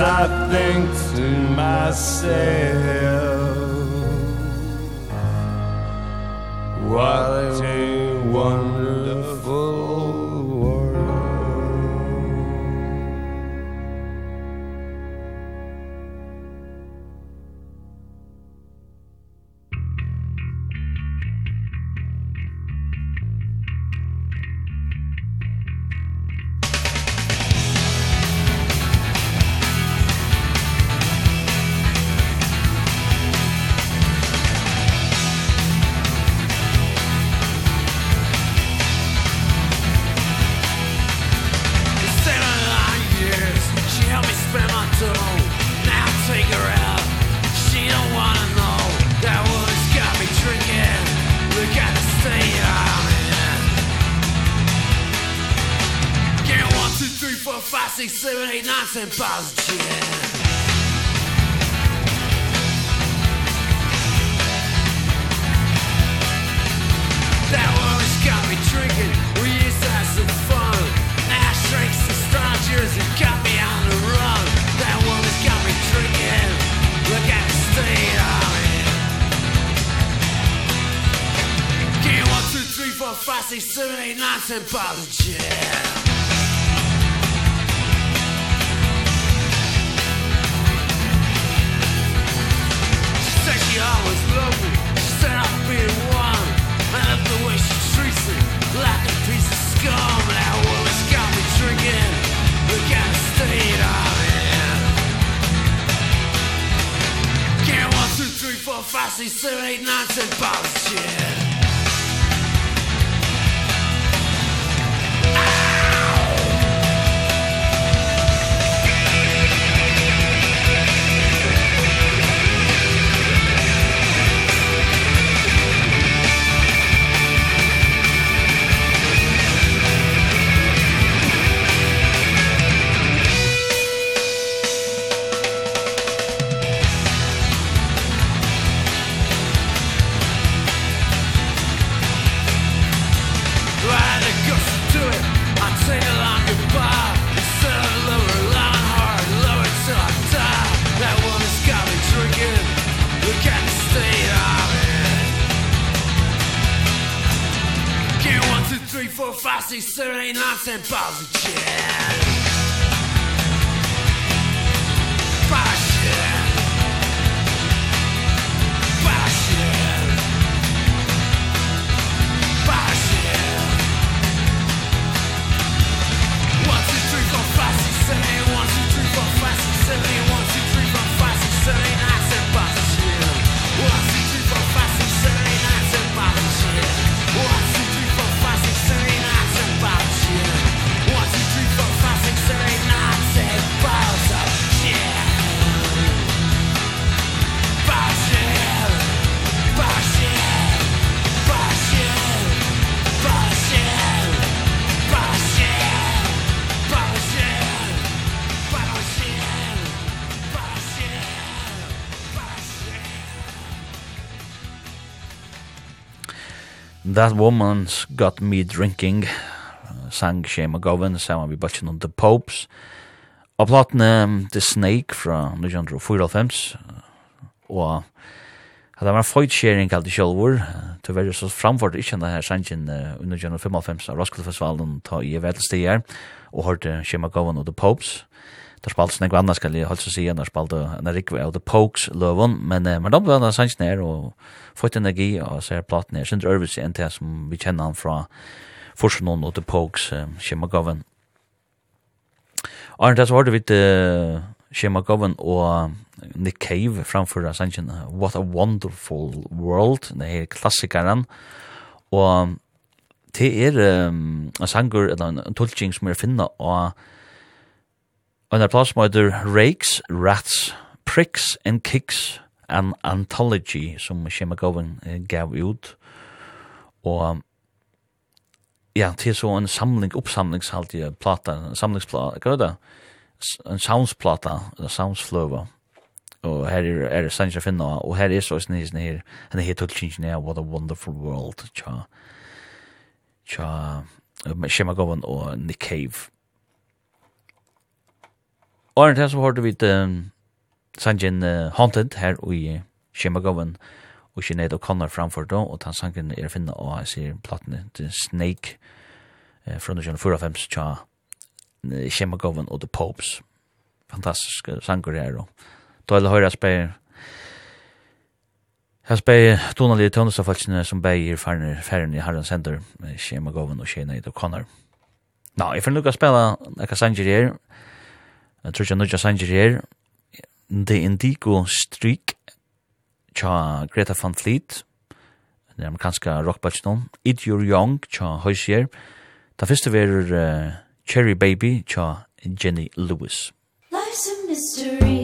[0.00, 3.01] I think to myself
[59.04, 59.18] n'est
[67.50, 69.12] That always got me drinking
[69.42, 70.78] We used to have some fun
[71.34, 74.44] Ash drinks and strangers It got me on the run
[74.78, 76.50] That woman's got me drinking
[77.10, 78.86] Look at the state I'm in
[81.98, 85.21] Okay, one, two, three, four, five, six, seven, eight, nine, ten bottles
[217.22, 219.28] That Woman's Got Me Drinking,
[220.10, 222.66] sang Shane McGovern saman vi bachin on The Popes.
[223.58, 226.76] Og platene The Snake fra 1994,
[227.68, 228.02] og
[228.98, 230.58] at det var føytskjering kalt i sjølvor,
[231.06, 235.22] til verre så framfor det ikke denne her sangen under 1995 av Roskilde Festivalen ta
[235.22, 236.02] i vetelstegjær,
[236.50, 238.24] og hørte Shane McGovern og The Popes
[238.82, 242.08] där spalt snägg annars ska jag alltså se när spalt när Rick var the Pokes
[242.12, 244.32] Lovon men men de var någon sanns ner og
[244.74, 247.94] fått energi og ser här platten är synd över sig inte som vi känner han
[247.94, 248.24] från
[248.96, 251.04] Forsen och the Pokes Shemagoven.
[252.98, 253.70] Arnt så har du vid
[254.70, 255.90] Shemagoven och
[256.34, 257.78] Nick Cave framför sanns
[258.10, 261.26] What a Wonderful World den här klassikeren
[262.12, 262.58] og
[263.38, 266.92] det er um, en sanger eller en tolking som er finna og
[268.60, 270.74] en plass som heter Rakes, Rats,
[271.04, 275.96] Pricks and Kicks, an anthology som Shema Govan gav ut.
[277.04, 277.42] Og
[278.96, 282.74] ja, til så en samling, oppsamlingshaltig plata, en samlingsplata, hva er det?
[283.66, 285.66] En soundsplata, en soundsfløva.
[286.42, 289.82] Og her er, er Sanja Finna, og her er så snis her, han er helt
[289.82, 292.02] utkynsen her, What a Wonderful World, tja,
[293.48, 294.02] tja,
[294.68, 296.28] Shema Govan og Nick Cave.
[298.94, 299.84] Og en Arne Tess har du vidt
[301.00, 302.80] sangen uh, Haunted her i
[303.12, 303.76] Shemagoven
[304.36, 307.86] og Sinead O'Connor framfor da, og den sangen er å finne av jeg sier platene
[307.96, 308.76] til Snake
[309.64, 310.86] eh, fra 1945 tja
[312.08, 313.40] Shemagoven og The Popes.
[314.12, 315.48] Fantastisk sanger her og
[316.08, 316.92] da er det høyre spør
[319.08, 322.80] Jeg spør tonalige i Tøndestafalsene som beier ferden i Harald Sender
[323.16, 324.68] Shemagoven og Sinead O'Connor
[325.56, 327.52] Nå, jeg får lukka spela Eka Sanger her
[328.64, 329.80] Jeg tror ikke nødja sanger her.
[330.70, 332.34] The Indigo Streak
[333.34, 334.84] tja Greta Van Fleet,
[335.76, 338.86] den amerikanska rockbatchen, It You're Young tja Høysier,
[339.60, 340.72] den første verur uh,
[341.08, 342.24] Cherry Baby tja
[342.64, 343.52] Jenny Lewis.
[343.90, 345.21] Life's a mystery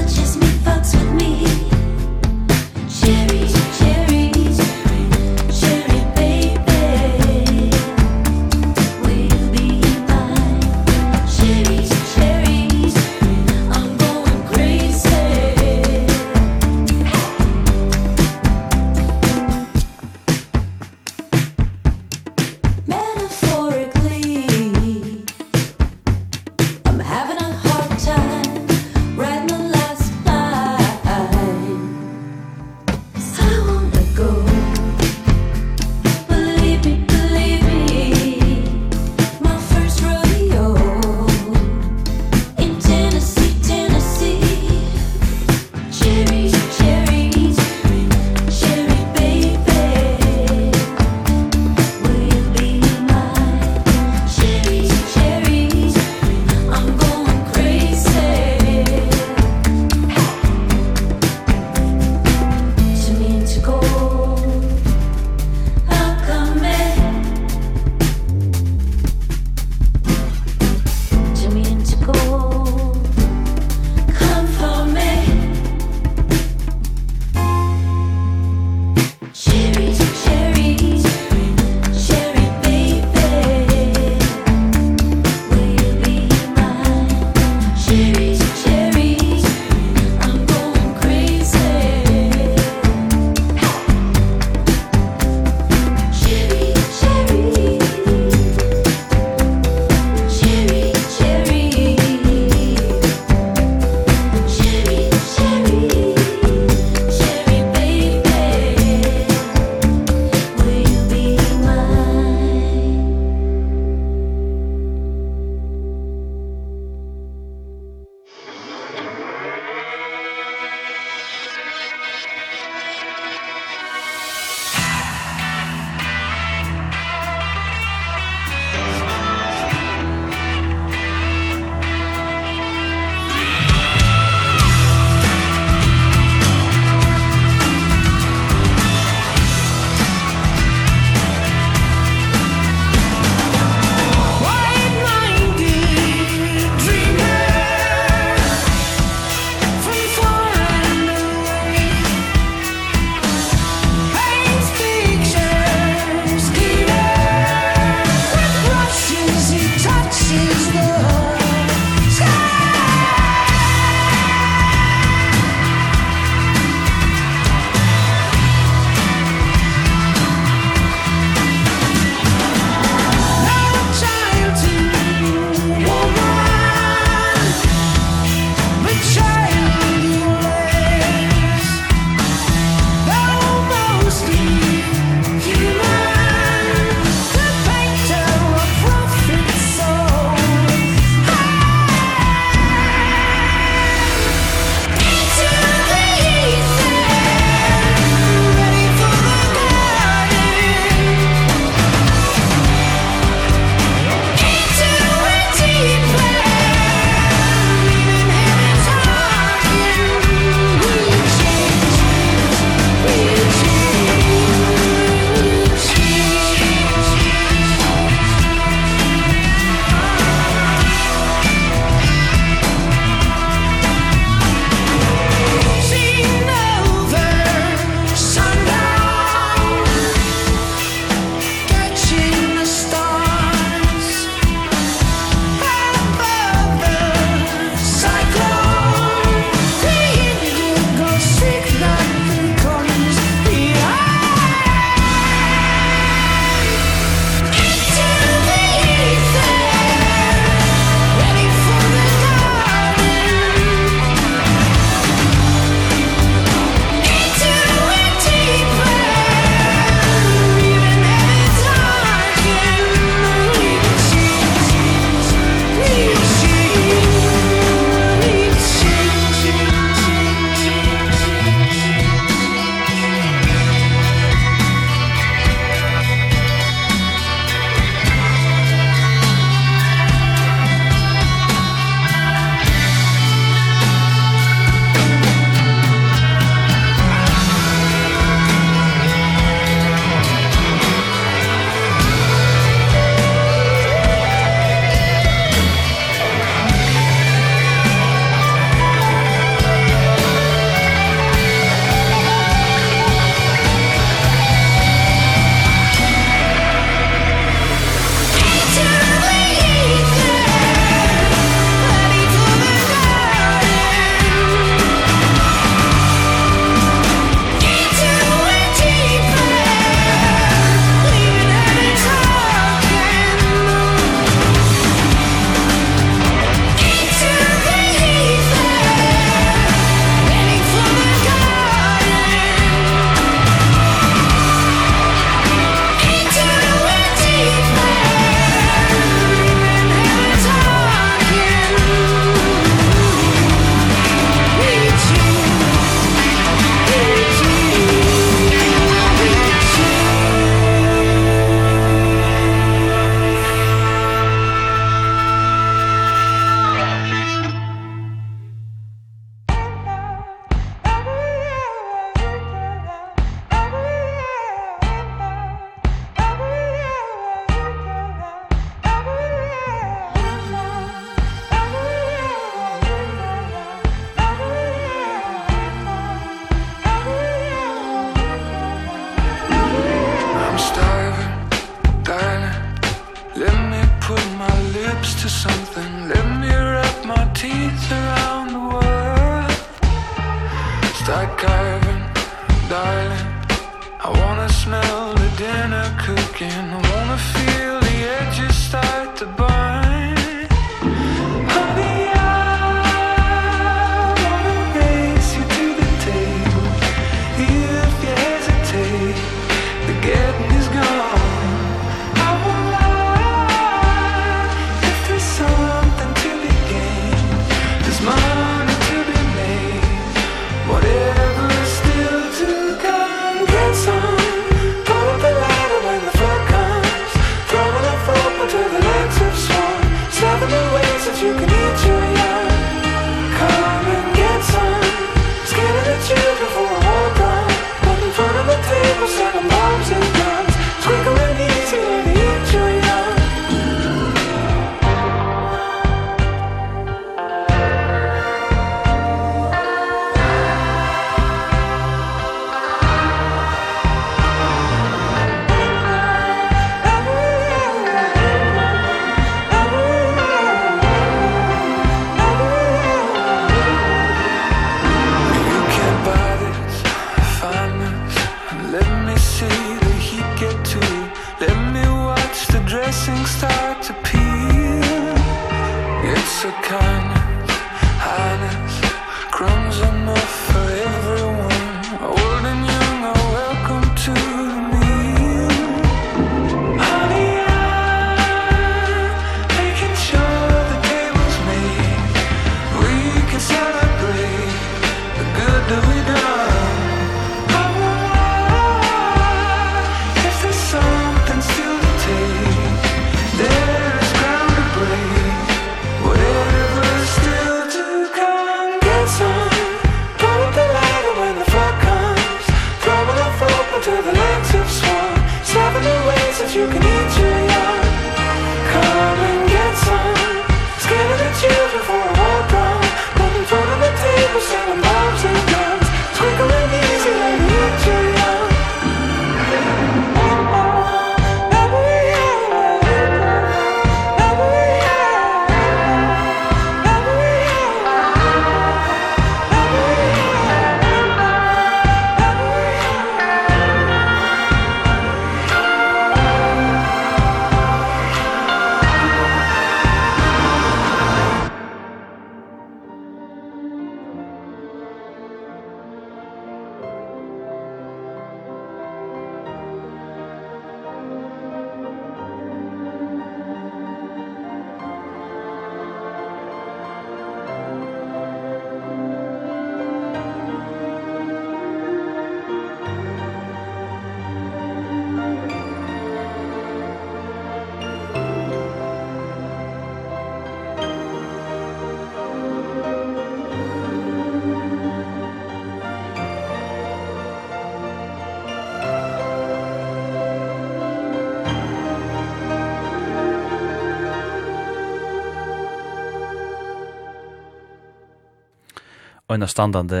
[599.42, 600.00] en standande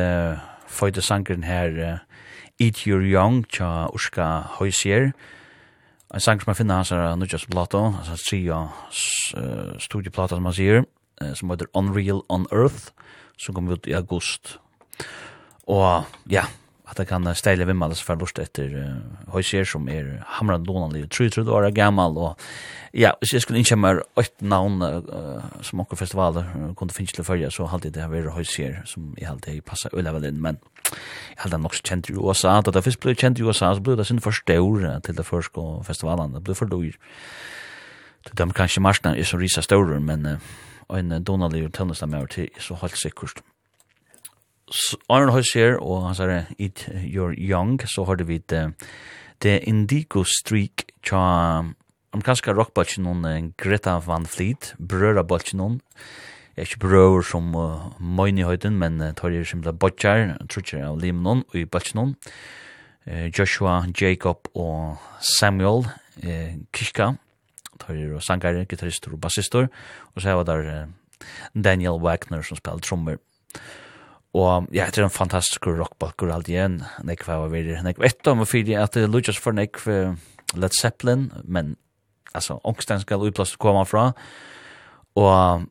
[0.66, 2.00] føyde sangren her
[2.60, 5.12] Eat Your Young tja Urska Høysier
[6.14, 8.60] en sang som jeg finner hans er Nudjas Plato altså tria
[9.82, 10.84] studieplata som han sier
[11.34, 12.92] som heter Unreal on Earth
[13.40, 14.56] som kom ut i august.
[15.68, 16.46] Og ja
[16.86, 21.50] at jeg kan steile vimmales for lort etter uh, høyser som er hamran donanlig, 33
[21.50, 22.44] år gammal, og
[22.94, 27.24] ja, hvis jeg skulle innkjemme åt navn uh, som okker festivaler uh, kunne finnes til
[27.24, 30.14] å følge så halte jeg det her være høyser som jeg halte jeg passer øyla
[30.14, 33.42] vel inn, men jeg halte han nok kjent i USA, da det først ble kjent
[33.42, 36.94] i USA, så ble det sin forstår til det første festivalen, det ble for dyr.
[38.26, 40.54] Det dømmer kanskje marsna er så risa større, men uh,
[40.94, 43.42] en donalig tøvnestammer til er så halvt sikkert.
[45.08, 48.72] Arne Høys her, og han sier Eat Your Young, så har vi det,
[49.42, 51.20] det Indigo Streak tja
[52.16, 55.78] amerikanska rockbøtjen noen Greta Van Fleet, brøra bøtjen noen,
[56.56, 60.86] er ikke brøver som uh, møyne i høyden, men uh, tar er simpelthen bøtjer, trutjer
[60.88, 62.14] av limen noen, og i bøtjen noen,
[63.06, 64.96] uh, Joshua, Jacob og
[65.36, 65.84] Samuel,
[66.24, 67.12] uh, Kishka,
[67.78, 69.68] tar er sangare, gitarister og bassister,
[70.14, 73.85] og så har der uh, Daniel Wagner som spiller trommer, og
[74.36, 76.82] Og ja, det er en fantastisk rockbalkur alt igjen.
[77.08, 80.16] Nekve var vi, nekve etter om fyrir at det lujas for nekve
[80.56, 81.76] Led Zeppelin, men
[82.34, 84.10] altså, ångsten skal utplass koma fra.
[85.16, 85.64] Og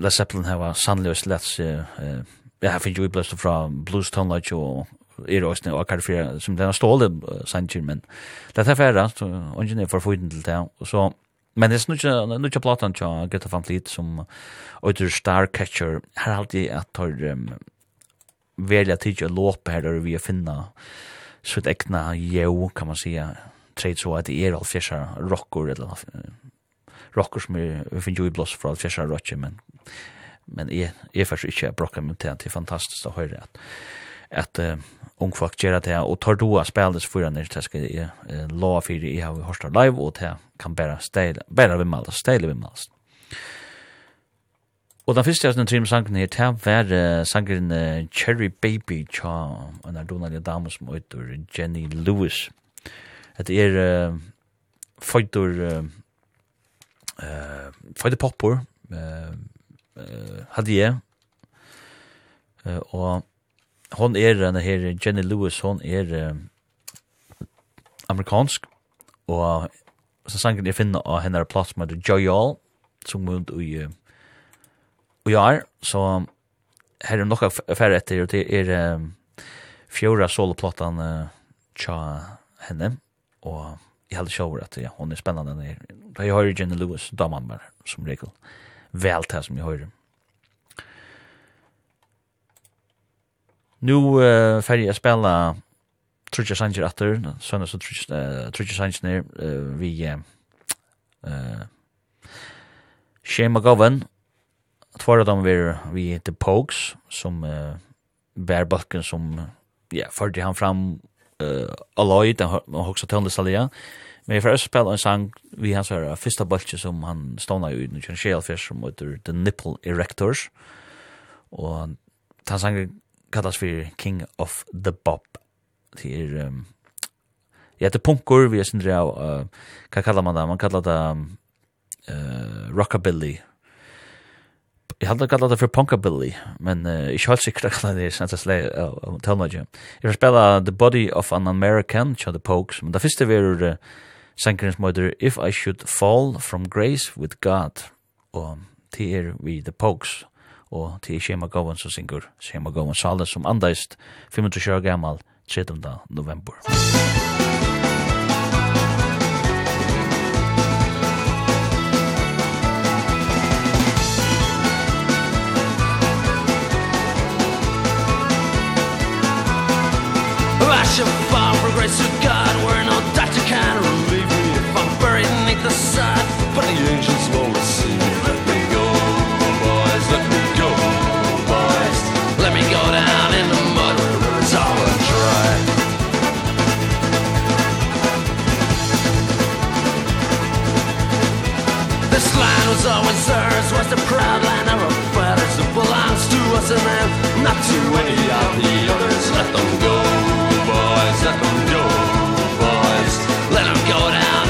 [0.00, 1.84] Led Zeppelin her var sannlig og slett uh,
[2.62, 4.86] ja, jeg finner jo utplass fra Blues Tone Lodge og
[5.30, 8.00] er også og akkurat fyrir som den ståle uh, sanger, men
[8.56, 11.10] det er færre, så ungen er for forføyden til det, og så
[11.56, 14.24] Men det er nu ikke platan til Greta Van Fleet som
[14.82, 16.00] Oyter Starcatcher.
[16.18, 17.52] Her er alltid at tar um,
[18.56, 20.56] välja tidja låpa her er vi å finna
[21.42, 23.36] sitt egna jo, kan man säga
[23.74, 25.98] trade så att det är all fjärsar rocker eller
[27.12, 29.60] rockor som är finn ju blås för all fjärsar rocker men
[30.44, 33.58] men är är faktiskt inte brocka til det är fantastiskt att höra att
[34.30, 34.76] att uh,
[35.20, 38.48] ung folk gör det och tar då att spela det för när det ska är
[38.48, 42.12] law för i har vi hörstar live och det kan bara ställa bara vi mal
[42.12, 42.72] ställa vi mal
[45.06, 49.02] Og den første av den trim sangen her, det var uh, sangen uh, Cherry Baby,
[49.12, 49.32] tja,
[49.84, 52.48] en er Donald dame som heter Jenny Lewis.
[53.36, 54.14] Det er uh,
[55.02, 55.84] føyder, uh,
[57.20, 57.68] uh,
[58.00, 58.62] føyder popper,
[58.94, 59.34] uh,
[60.00, 60.96] uh, hadde jeg,
[62.64, 63.26] uh, og
[63.92, 66.38] hon er, den her Jenny Lewis, hon er uh,
[68.08, 68.64] amerikansk,
[69.28, 69.68] og
[70.26, 72.56] så sangen jeg finner av henne plass med Joy All,
[73.04, 73.92] som hun i uh,
[75.24, 75.44] og ja,
[75.82, 76.00] så
[77.04, 79.08] her er nokka færre etter, og det er um,
[79.92, 81.32] fjorda soloplottan uh,
[81.78, 81.96] tja
[82.68, 82.94] henne,
[83.44, 83.76] og
[84.10, 85.74] jeg hadde sjåver at ja, hon er spennende.
[86.16, 88.30] Da jeg hører Jenny Lewis, damen bare, som regel,
[88.92, 89.92] vel til som jeg hører.
[93.84, 95.54] Nu uh, færre jeg spela
[96.32, 101.64] Trudja Sanger atter, sønnes og Trudja Sanger, uh, vi uh,
[103.24, 104.02] Shane McGowan,
[104.98, 107.76] två av dem var vi The Pokes som uh,
[108.34, 109.42] bär balken som
[109.90, 111.00] ja, förde han fram
[111.42, 112.48] uh, Aloy, den
[112.84, 113.70] högsta töndesalliga.
[114.24, 117.84] Men för oss spela en sang vi hans här första balken som han stånar ju
[117.84, 120.50] i nu känner Shellfish som heter The Nipple Erectors.
[121.50, 121.88] Och
[122.48, 123.00] han sang
[123.32, 125.38] kallas för King of the Bop.
[126.02, 126.64] Det är um,
[127.76, 129.46] ja, det punkor vi är sindra av, uh,
[129.94, 130.46] vad kallar man det?
[130.46, 131.36] Man kallar det um,
[132.10, 133.40] uh, Rockabilly
[135.00, 136.30] Jeg hadde kallat det for Punkabilly,
[136.60, 139.64] men uh, ikke helt sikkert kallat det er sent slag av uh, Telmadje.
[140.02, 143.64] Jeg får spela The Body of an American, tja The Pokes, men det første verur
[143.64, 143.74] uh,
[144.36, 147.90] sankerens møyder If I Should Fall From Grace With God,
[148.32, 148.58] og
[148.96, 150.24] det er vi The Pokes,
[150.70, 153.98] og det er Shema Gowan som synger Shema Gowan Salas som andeist
[154.32, 155.84] 25 år gammal 13.
[156.10, 156.54] november.
[156.68, 157.13] Musik
[170.94, 174.44] such a bomb For grace of God Where no doctor can relieve me.
[174.54, 176.22] If I'm buried beneath the sod
[176.54, 177.90] But the angels won't see.
[177.90, 178.86] Me Let me go,
[179.64, 180.70] boys Let me go,
[181.50, 181.98] boys.
[182.42, 185.50] Let me go down in the mud Where it's all dry.
[192.14, 195.54] This land was always ours Was the proud land of our fathers.
[195.58, 197.08] It belongs to us and them
[197.42, 199.24] Not to any of the others.
[199.34, 200.33] Let them go,
[201.26, 202.04] up and door,
[202.60, 203.14] boys.
[203.50, 204.43] Let them go down.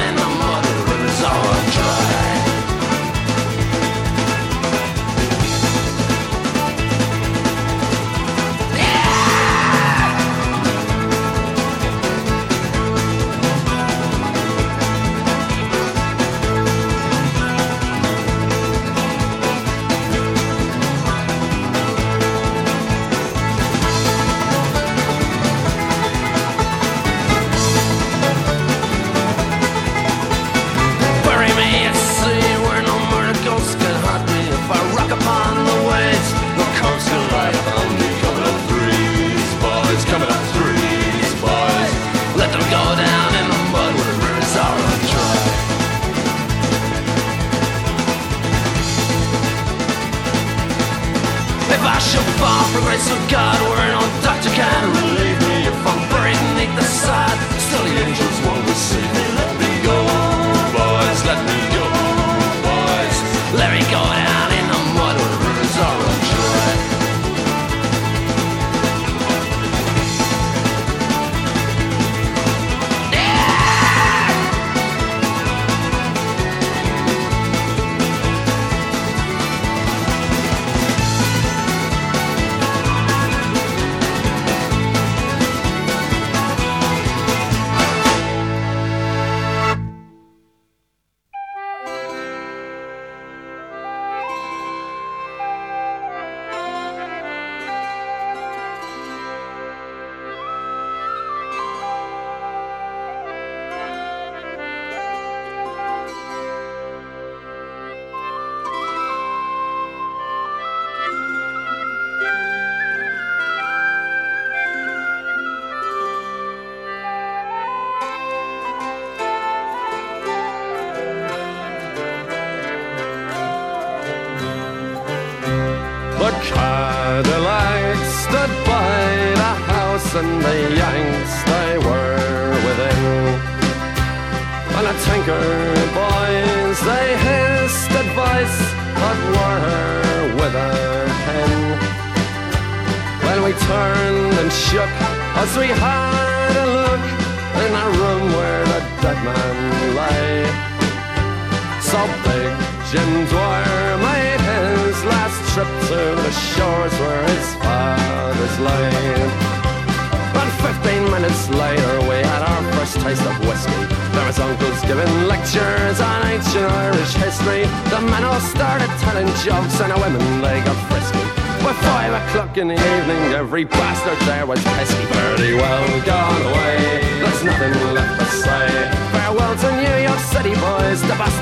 [52.75, 52.81] the
[53.15, 55.67] of God We're an old doctor can relieve me.
[55.71, 59.24] If I'm buried beneath the sod Still the angels won't receive me.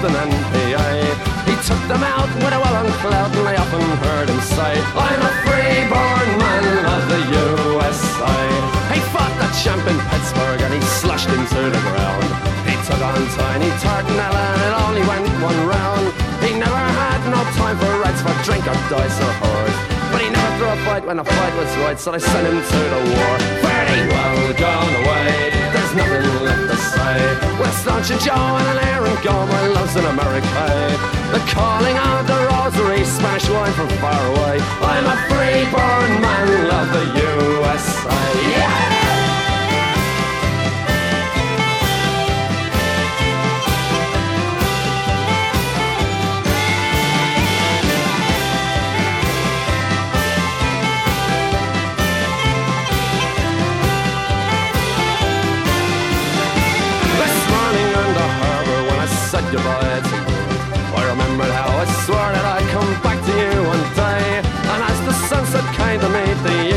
[0.03, 0.91] Boston and PA
[1.47, 4.75] He took them out when I well on cloud And I often heard him say
[4.99, 8.39] I'm a free-born man of the USA
[8.95, 12.27] He fought the champ in Pittsburgh And he slashed him to the ground.
[12.67, 16.11] He took on Tiny Tartanella And it only went one round.
[16.43, 19.79] He never had no time for rights For drink or dice or horse.
[20.11, 22.59] But he never threw a fight when a fight was right So they sent him
[22.59, 23.35] to the war.
[23.63, 25.62] Very well gone away
[25.97, 27.59] there's nothing left to say.
[27.59, 27.71] We're
[28.11, 30.99] and Joe and an Aaron gone My love's in America
[31.33, 34.59] The calling out the rosary Spanish wine from far away.
[34.61, 39.02] I'm a free-born man, love the USA Yeah!
[59.53, 60.03] occupied
[60.95, 64.41] I remember how I swore that I'd come back to you one day.
[64.73, 66.72] And as the sunset came to meet the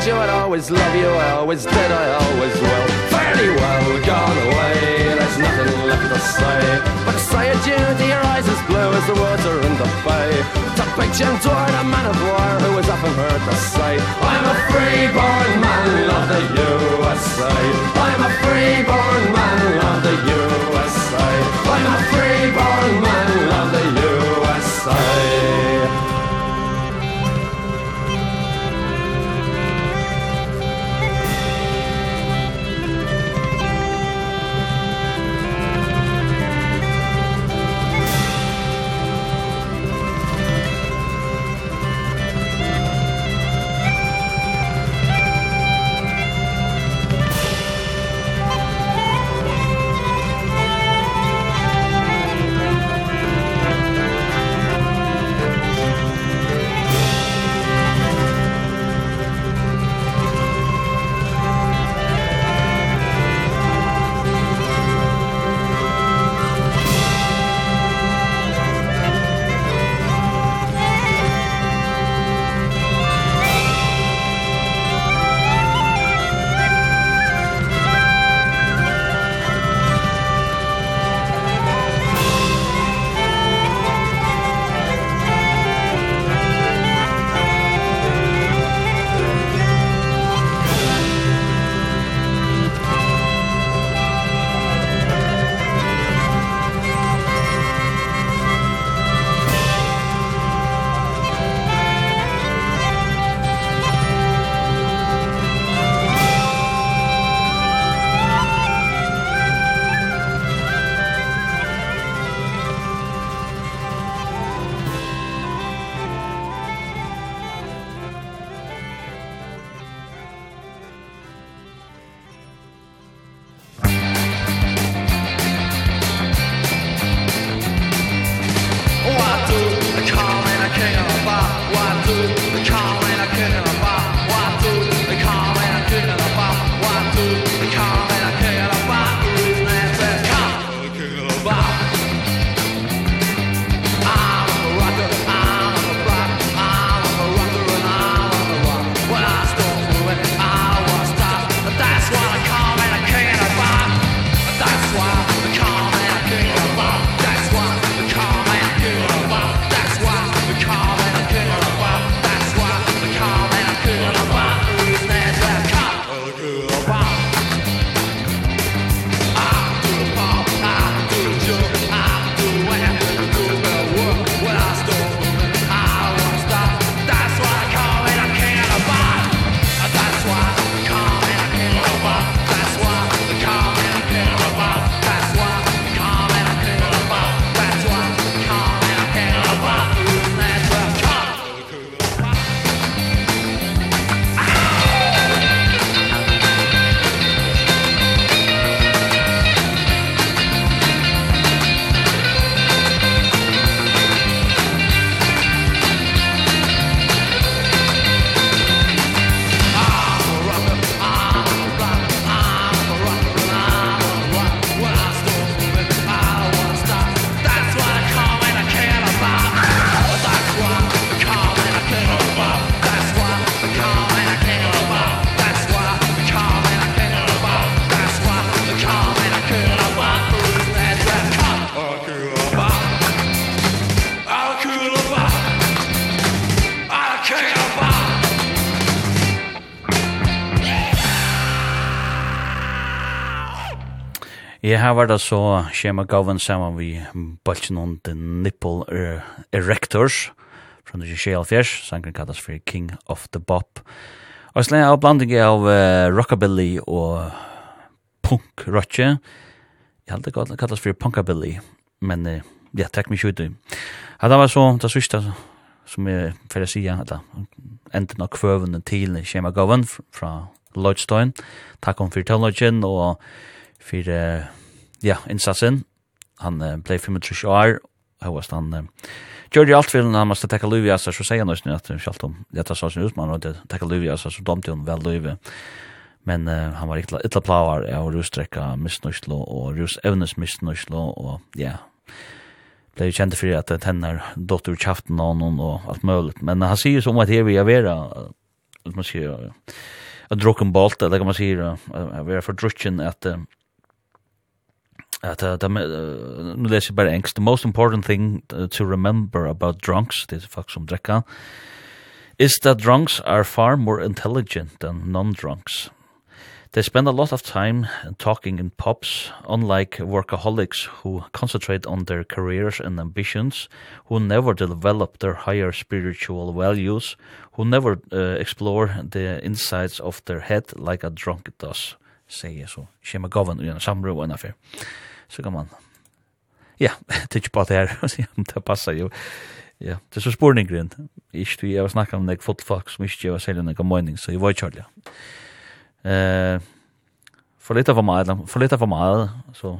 [0.00, 2.86] told you I'd always love you I always did I always will.
[3.12, 4.76] Fairly well gone away
[5.18, 6.60] There's nothing left to say.
[7.04, 10.30] But to say adieu to your eyes as blue as the water in the bay.
[10.76, 13.92] To big and toward a man of war Who was often heard to say
[14.32, 17.52] I'm a free-born man of the USA
[18.06, 21.28] I'm a free-born man of the USA
[21.76, 24.40] I'm a free-born man of the USA
[244.70, 246.92] Jeg har vært så skjema gaven sammen vi
[247.42, 249.24] balsen on The Nipple er,
[249.56, 250.28] Erectors
[250.86, 253.80] fra 1924, sangren kallas for King of the Bop.
[254.54, 257.32] Og slenge av blanding av uh, rockabilly og
[258.22, 259.08] punk rockje.
[260.06, 261.56] Jeg hadde kallt kallas for punkabilly,
[262.06, 262.38] men uh,
[262.78, 263.42] ja, takk mykje ut.
[263.48, 265.24] Ja, det var så, det sørste
[265.90, 268.38] som jeg fyrir sida, sige, eller enden av
[268.86, 269.82] til skjema gaven
[270.14, 270.46] fra
[270.78, 271.34] Lloydstein.
[271.82, 273.18] Takk om fyrir og
[273.82, 274.46] fyrir
[275.02, 275.84] ja, innsatsen.
[276.44, 277.78] Han uh, ble 35 år,
[278.24, 279.10] høyast han uh,
[279.50, 282.26] gjør det alt for han måtte tekka liv i så sier han også at selv
[282.28, 285.30] om det er sånn utmann og det tekka liv i så domte hun vel liv
[286.28, 291.78] men uh, han var ikke ytla plavar av rusdrekka misnøyslo og rusevnes misnøyslo og ja
[292.94, 296.78] ble jo kjent for at tenner dotter kjaften av noen og alt mulig men han
[296.78, 297.96] sier som at her vi er vera
[298.86, 299.50] at man sier
[300.30, 303.40] at drukken bolt eller kan man sier at vi er for drukken at uh,
[305.22, 310.26] at uh, nu leser jeg bare engst the most important thing to remember about drunks
[310.30, 311.20] det er folk som drekka
[312.40, 315.90] is that drunks are far more intelligent than non-drunks.
[316.72, 317.86] They spend a lot of time
[318.16, 323.68] talking in pubs, unlike workaholics who concentrate on their careers and ambitions,
[324.06, 327.16] who never develop their higher spiritual values,
[327.52, 332.86] who never uh, explore the insides of their head like a drunk does, sier så.
[333.02, 334.56] Shema Govan i en samrøv og en affær
[335.30, 335.70] så kan man
[336.80, 336.90] ja,
[337.30, 339.08] tycker på det här och se om det passar ju.
[339.78, 340.90] Ja, det är så spårningren.
[341.32, 344.40] Ikke vi har snakket om det fotfolk som ikke gjør selv noen mening, så jeg
[344.40, 344.84] var ikke kjørlig.
[346.04, 346.60] Uh,
[347.58, 349.78] for litt av for meget, for litt av meget, så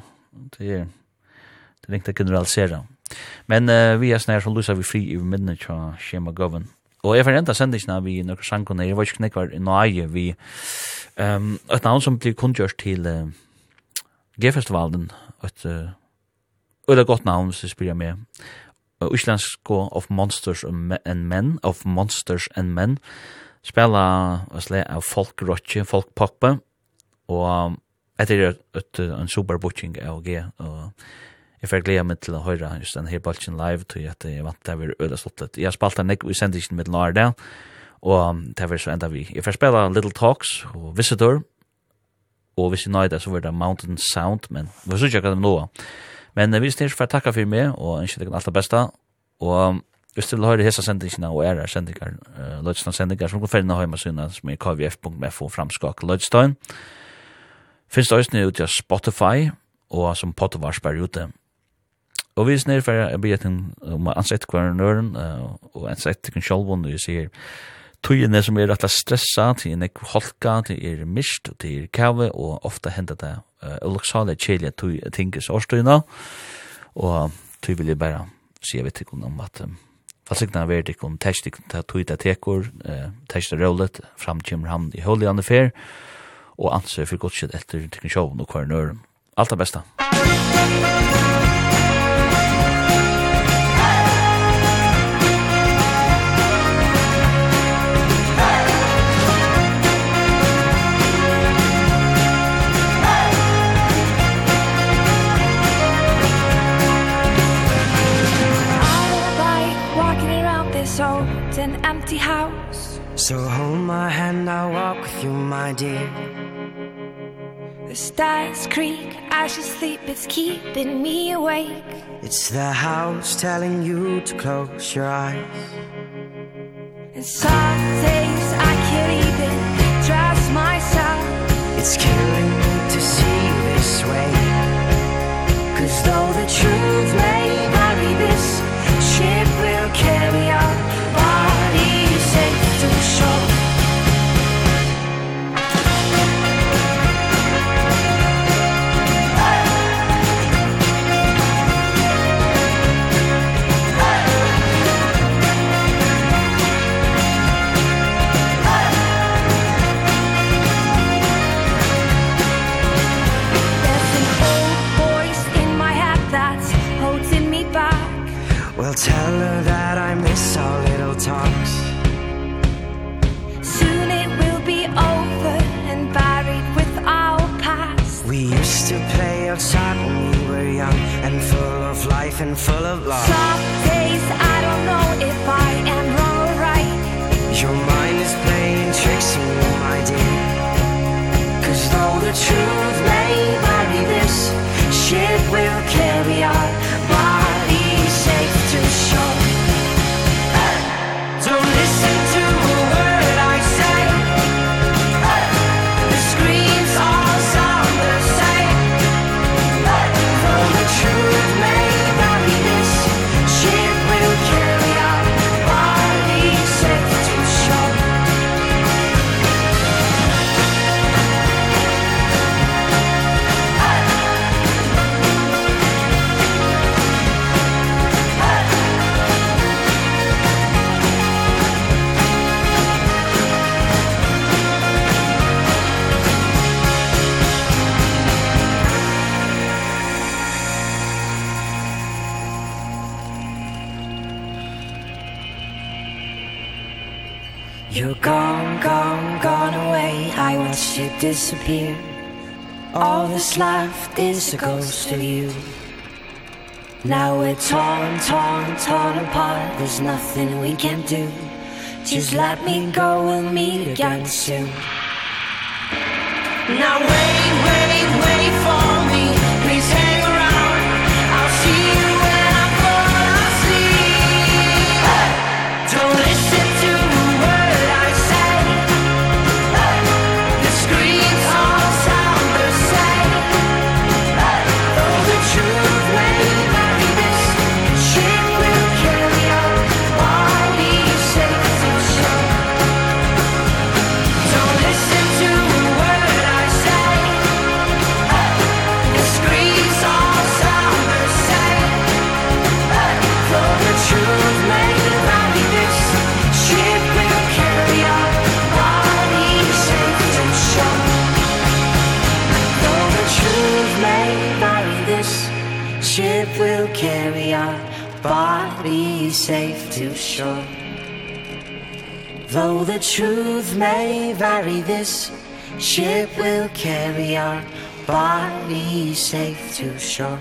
[0.56, 0.86] det er,
[1.84, 2.80] det er ikke det.
[3.46, 6.70] Men uh, vi er snart som lyser vi fri i midnatt fra Shema Govan.
[7.02, 10.26] Og jeg forrenta sendingene vi noen sangene, jeg var ikke knekkvar i nøye vi
[11.20, 13.28] um, et navn som blir kundgjørs til uh,
[14.40, 15.10] G-festivalen
[15.48, 15.66] et
[16.90, 18.18] øyla godt navn, hvis jeg spyrir meg.
[19.00, 22.98] Íslensk of Monsters and Men, of Monsters and Men,
[23.64, 24.02] spela
[24.60, 26.58] sle av folkrotje, folkpoppe,
[27.32, 27.78] og
[28.20, 30.92] etter er et, en super butching av G, og
[31.60, 34.44] jeg får glede meg til å høre just den her balken live, til at jeg
[34.44, 35.58] vant det var øyla slottet.
[35.60, 37.34] Jeg har spalt den i sendingen med Lardal,
[38.00, 39.26] og det var så enda vi.
[39.28, 41.42] Jeg får spela Little Talks og Visitor,
[42.56, 45.42] og hvis jeg nøyde så var det Mountain Sound, men vi synes ikke hva det
[45.42, 45.54] nå.
[46.34, 48.82] Men vi styrer for å takke for meg, og ønsker deg alt det beste,
[49.40, 49.80] og
[50.14, 53.78] hvis du vil høre hese sendingene og ære sendinger, uh, lødstånd sendinger, som kan finne
[53.78, 56.56] hjemme syna som er kvf.fo framskak lødstånd.
[57.90, 59.50] Finns det også nye ut av Spotify,
[59.90, 61.28] og som pottevarsper ute.
[62.38, 66.34] Og vi snir for jeg blir etter om å ansette hver nøren, uh, og ansette
[66.34, 69.50] hver nøren, og ansett hver nøren, og ansett hver nøren, tøyene som er rettelig stressa,
[69.58, 73.76] til en ekv holka, til er mist, til er kave, og ofta hender det uh,
[73.86, 76.00] uloksale kjelje tøy tinges årstøyene,
[76.96, 78.26] og tøy vil jeg bare
[78.60, 79.78] si jeg vet ikke om at um,
[80.30, 82.68] Falsikna ver dik om tæst ta tuita tekor,
[83.28, 85.72] testa rollet fram kemur han i holy on the fair
[86.60, 88.94] og ansø fyrir gott shit etter tikkun show og kvarnør.
[89.36, 89.82] Alt det besta.
[114.40, 116.08] when I walk with you, my dear.
[117.88, 121.92] The stars creak as you sleep, it's keeping me awake.
[122.22, 125.44] It's the house telling you to close your eyes.
[127.14, 129.54] And some days I can't even
[130.08, 131.22] trust myself.
[131.78, 134.32] It's killing me to see this way.
[135.76, 137.44] Cause though the truth may
[137.76, 138.46] vary this
[139.12, 140.69] Ship will carry on.
[168.90, 171.70] I'll tell her that I miss our little talks.
[173.62, 175.56] Soon it will be over
[175.86, 178.24] and buried with our past.
[178.24, 182.84] We used to play outside when we were young And full of life and full
[182.84, 183.24] of love.
[183.26, 183.79] Stop
[251.20, 251.94] disappear.
[252.94, 255.52] All this life is a ghost of you.
[257.04, 259.78] Now we're torn, torn, torn apart.
[259.78, 261.30] There's nothing we can do.
[262.06, 264.66] Just let me go, we'll meet again soon.
[266.80, 268.69] Now wait, wait, wait for
[323.80, 325.32] may vary this.
[325.78, 327.64] Ship will carry our
[328.06, 330.38] body safe to shore.